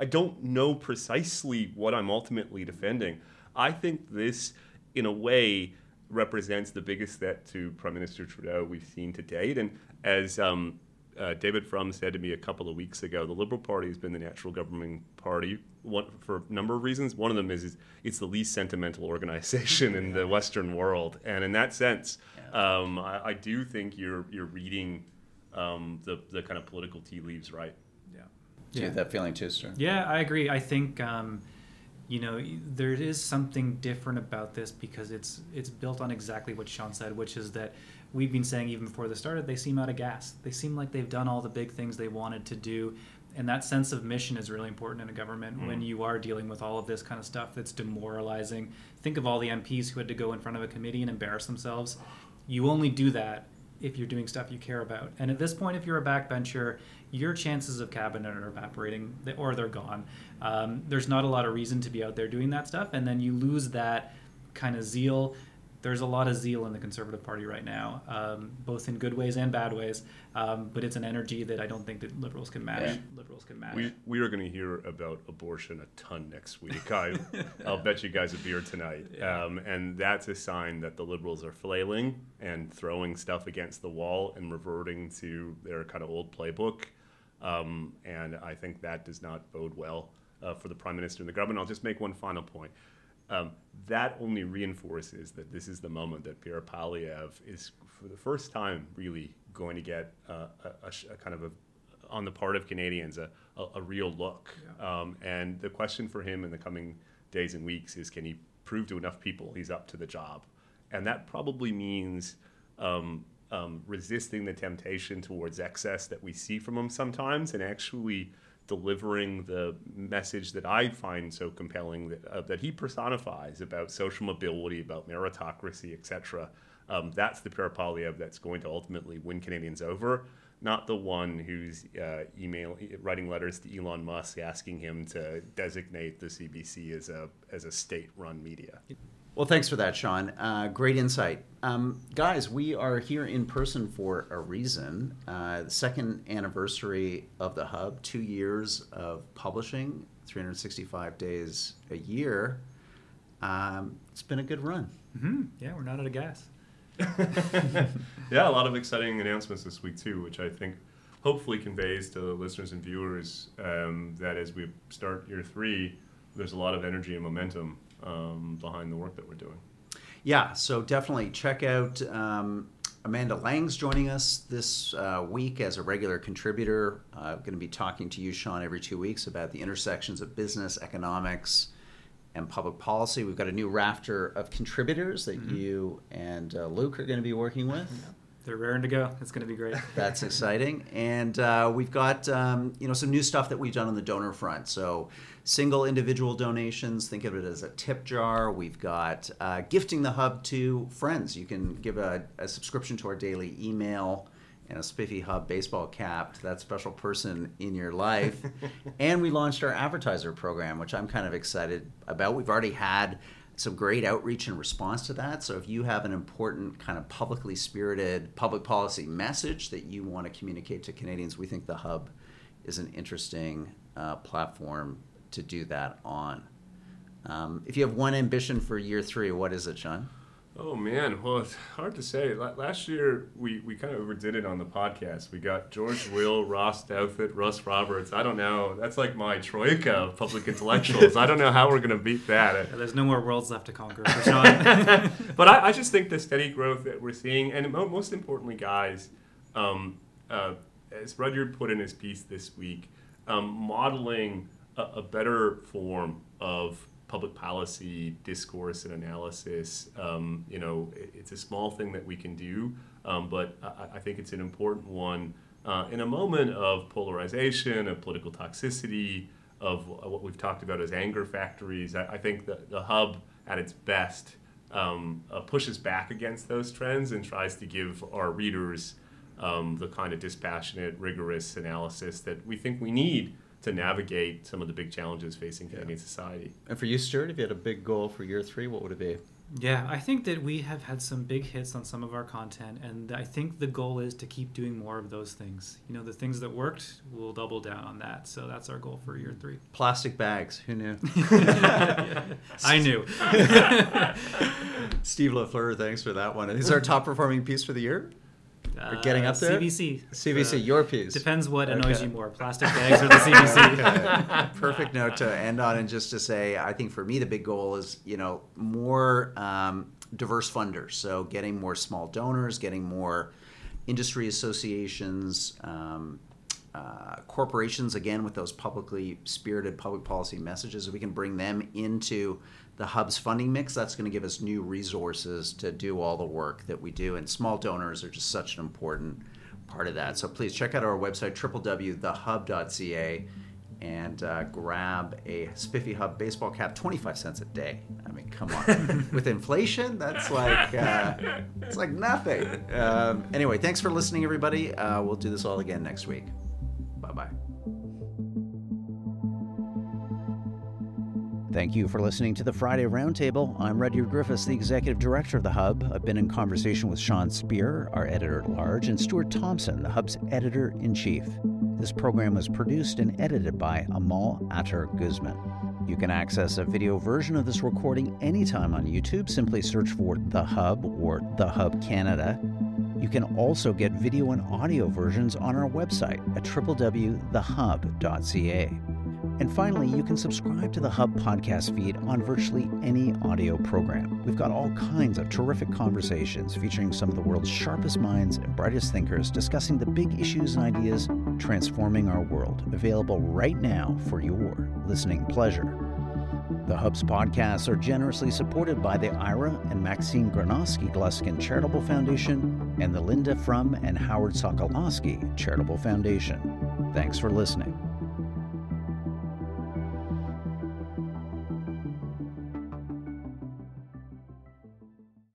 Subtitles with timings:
[0.00, 3.20] I don't know precisely what I'm ultimately defending.
[3.54, 4.54] I think this,
[4.94, 5.74] in a way,
[6.10, 9.58] represents the biggest threat to Prime Minister Trudeau we've seen to date.
[9.58, 10.78] And as um,
[11.18, 13.98] uh, David Frum said to me a couple of weeks ago, the Liberal Party has
[13.98, 17.14] been the natural governing party one, for a number of reasons.
[17.14, 21.42] One of them is, is it's the least sentimental organization in the Western world, and
[21.44, 22.18] in that sense,
[22.52, 25.04] um, I, I do think you're you're reading
[25.54, 27.74] um, the the kind of political tea leaves right.
[28.14, 28.22] Yeah.
[28.72, 29.72] Do you have that feeling too, Stu?
[29.76, 30.50] Yeah, I agree.
[30.50, 31.42] I think um,
[32.10, 32.44] you know
[32.74, 37.16] there is something different about this because it's it's built on exactly what Sean said,
[37.16, 37.72] which is that
[38.12, 40.34] we've been saying even before this started, they seem out of gas.
[40.42, 42.96] They seem like they've done all the big things they wanted to do.
[43.36, 45.68] And that sense of mission is really important in a government Mm.
[45.68, 48.72] when you are dealing with all of this kind of stuff that's demoralizing.
[49.02, 51.08] Think of all the MPs who had to go in front of a committee and
[51.08, 51.96] embarrass themselves.
[52.48, 53.46] You only do that
[53.80, 55.12] if you're doing stuff you care about.
[55.20, 56.78] And at this point, if you're a backbencher,
[57.10, 60.04] your chances of cabinet are evaporating or they're gone.
[60.40, 62.90] Um, there's not a lot of reason to be out there doing that stuff.
[62.92, 64.14] And then you lose that
[64.54, 65.34] kind of zeal.
[65.82, 69.14] There's a lot of zeal in the Conservative Party right now, um, both in good
[69.14, 70.02] ways and bad ways.
[70.34, 72.82] Um, but it's an energy that I don't think that liberals can match.
[72.82, 72.96] Yeah.
[73.16, 73.74] Liberals can match.
[73.74, 76.92] We, we are going to hear about abortion a ton next week.
[76.92, 77.14] I,
[77.66, 79.06] I'll bet you guys a beer tonight.
[79.22, 83.88] Um, and that's a sign that the liberals are flailing and throwing stuff against the
[83.88, 86.82] wall and reverting to their kind of old playbook.
[87.42, 90.10] Um, and I think that does not bode well
[90.42, 91.58] uh, for the prime minister and the government.
[91.58, 92.70] I'll just make one final point.
[93.30, 93.52] Um,
[93.86, 98.52] that only reinforces that this is the moment that Pierre Poilievre is, for the first
[98.52, 101.50] time, really going to get uh, a, a, kind of a,
[102.10, 104.50] on the part of Canadians, a, a, a real look.
[104.80, 106.96] Um, and the question for him in the coming
[107.30, 110.42] days and weeks is can he prove to enough people he's up to the job?
[110.90, 112.36] And that probably means
[112.80, 118.32] um, um, resisting the temptation towards excess that we see from him sometimes and actually
[118.66, 124.26] delivering the message that I find so compelling that, uh, that he personifies about social
[124.26, 126.48] mobility, about meritocracy, etc.
[126.88, 130.26] Um, that's the Pierre Poilievre that's going to ultimately win Canadians over,
[130.60, 136.20] not the one who's uh, email writing letters to Elon Musk asking him to designate
[136.20, 138.80] the CBC as a as a state-run media.
[139.40, 140.34] Well, thanks for that, Sean.
[140.38, 141.42] Uh, great insight.
[141.62, 145.16] Um, guys, we are here in person for a reason.
[145.26, 152.60] Uh, the second anniversary of the Hub, two years of publishing, 365 days a year.
[153.40, 154.90] Um, it's been a good run.
[155.18, 156.44] hmm Yeah, we're not out of gas.
[157.00, 160.74] yeah, a lot of exciting announcements this week too, which I think
[161.22, 165.98] hopefully conveys to the listeners and viewers um, that as we start year three,
[166.36, 169.58] there's a lot of energy and momentum um, behind the work that we're doing.
[170.22, 172.68] Yeah, so definitely check out um,
[173.04, 177.00] Amanda Lang's joining us this uh, week as a regular contributor.
[177.14, 180.36] Uh, going to be talking to you, Sean, every two weeks about the intersections of
[180.36, 181.68] business, economics,
[182.34, 183.24] and public policy.
[183.24, 187.22] We've got a new rafter of contributors that you and uh, Luke are going to
[187.22, 187.90] be working with.
[188.50, 189.08] They're raring to go.
[189.20, 189.76] It's going to be great.
[189.94, 193.86] That's exciting, and uh, we've got um, you know some new stuff that we've done
[193.86, 194.66] on the donor front.
[194.66, 195.08] So
[195.44, 198.50] single individual donations, think of it as a tip jar.
[198.50, 201.36] We've got uh, gifting the hub to friends.
[201.36, 204.26] You can give a, a subscription to our daily email
[204.68, 208.42] and a Spiffy Hub baseball cap to that special person in your life.
[208.98, 212.34] and we launched our advertiser program, which I'm kind of excited about.
[212.34, 213.20] We've already had
[213.60, 215.42] some great outreach and response to that.
[215.42, 220.02] So if you have an important kind of publicly spirited public policy message that you
[220.02, 222.08] want to communicate to Canadians, we think the Hub
[222.64, 224.98] is an interesting uh, platform
[225.32, 226.42] to do that on.
[227.26, 230.08] Um, if you have one ambition for year three, what is it, Sean?
[230.62, 232.34] Oh man, well it's hard to say.
[232.34, 235.32] La- Last year we, we kind of overdid it on the podcast.
[235.32, 238.12] We got George Will, Ross Douthat, Russ Roberts.
[238.12, 238.76] I don't know.
[238.78, 241.16] That's like my troika of public intellectuals.
[241.16, 242.68] I don't know how we're gonna beat that.
[242.68, 244.02] Yeah, there's no more worlds left to conquer
[245.36, 248.54] but I, I just think the steady growth that we're seeing, and mo- most importantly,
[248.54, 249.08] guys,
[249.54, 250.54] um, uh,
[250.92, 252.90] as Rudyard put in his piece this week,
[253.26, 259.90] um, modeling a, a better form of public policy discourse and analysis.
[259.98, 262.72] Um, you know, it's a small thing that we can do,
[263.04, 265.34] um, but I, I think it's an important one
[265.66, 269.26] uh, in a moment of polarization, of political toxicity,
[269.60, 271.96] of what we've talked about as anger factories.
[271.96, 273.16] I, I think the, the hub
[273.48, 274.36] at its best
[274.70, 278.94] um, uh, pushes back against those trends and tries to give our readers
[279.40, 284.62] um, the kind of dispassionate, rigorous analysis that we think we need to navigate some
[284.62, 286.52] of the big challenges facing Canadian society.
[286.68, 288.92] And for you, Stuart, if you had a big goal for year three, what would
[288.92, 289.18] it be?
[289.58, 292.78] yeah, I think that we have had some big hits on some of our content,
[292.84, 295.78] and I think the goal is to keep doing more of those things.
[295.88, 298.28] You know, the things that worked, we'll double down on that.
[298.28, 299.58] So that's our goal for year three.
[299.72, 300.58] Plastic bags.
[300.66, 300.96] Who knew?
[302.64, 303.04] I knew.
[305.02, 306.50] Steve LaFleur, thanks for that one.
[306.50, 308.10] Is our top performing piece for the year?
[308.76, 309.58] We're getting up there?
[309.60, 310.02] CBC.
[310.12, 311.12] CBC, Uh, your piece.
[311.12, 312.04] Depends what annoys Okay.
[312.06, 313.72] you more, plastic bags or the CBC.
[313.72, 314.50] Okay.
[314.60, 317.44] Perfect note to end on, and just to say, I think for me the big
[317.44, 320.92] goal is you know more um, diverse funders.
[320.92, 323.32] So getting more small donors, getting more
[323.86, 326.18] industry associations, um,
[326.74, 330.86] uh, corporations again with those publicly spirited public policy messages.
[330.86, 332.40] If we can bring them into
[332.80, 336.24] the hub's funding mix, that's going to give us new resources to do all the
[336.24, 337.16] work that we do.
[337.16, 339.20] And small donors are just such an important
[339.66, 340.16] part of that.
[340.16, 343.28] So please check out our website, www.thehub.ca,
[343.82, 347.80] and uh, grab a Spiffy Hub baseball cap, 25 cents a day.
[348.06, 349.10] I mean, come on.
[349.12, 352.64] With inflation, that's like, uh, it's like nothing.
[352.72, 354.74] Um, anyway, thanks for listening, everybody.
[354.74, 356.24] Uh, we'll do this all again next week.
[361.52, 363.56] Thank you for listening to the Friday Roundtable.
[363.58, 365.90] I'm Rudyard Griffiths, the Executive Director of the Hub.
[365.92, 369.88] I've been in conversation with Sean Speer, our editor at large, and Stuart Thompson, the
[369.88, 371.26] Hub's editor in chief.
[371.76, 375.36] This program was produced and edited by Amal Attar Guzman.
[375.88, 379.28] You can access a video version of this recording anytime on YouTube.
[379.28, 382.38] Simply search for The Hub or The Hub Canada.
[382.96, 387.10] You can also get video and audio versions on our website at www.thehub.ca.
[389.40, 394.22] And finally, you can subscribe to the Hub podcast feed on virtually any audio program.
[394.26, 398.54] We've got all kinds of terrific conversations featuring some of the world's sharpest minds and
[398.54, 404.20] brightest thinkers discussing the big issues and ideas transforming our world, available right now for
[404.20, 405.74] your listening pleasure.
[406.68, 412.76] The Hub's podcasts are generously supported by the Ira and Maxine Granovsky Gluskin Charitable Foundation
[412.78, 416.92] and the Linda Frum and Howard Sokolowski Charitable Foundation.
[416.92, 417.89] Thanks for listening.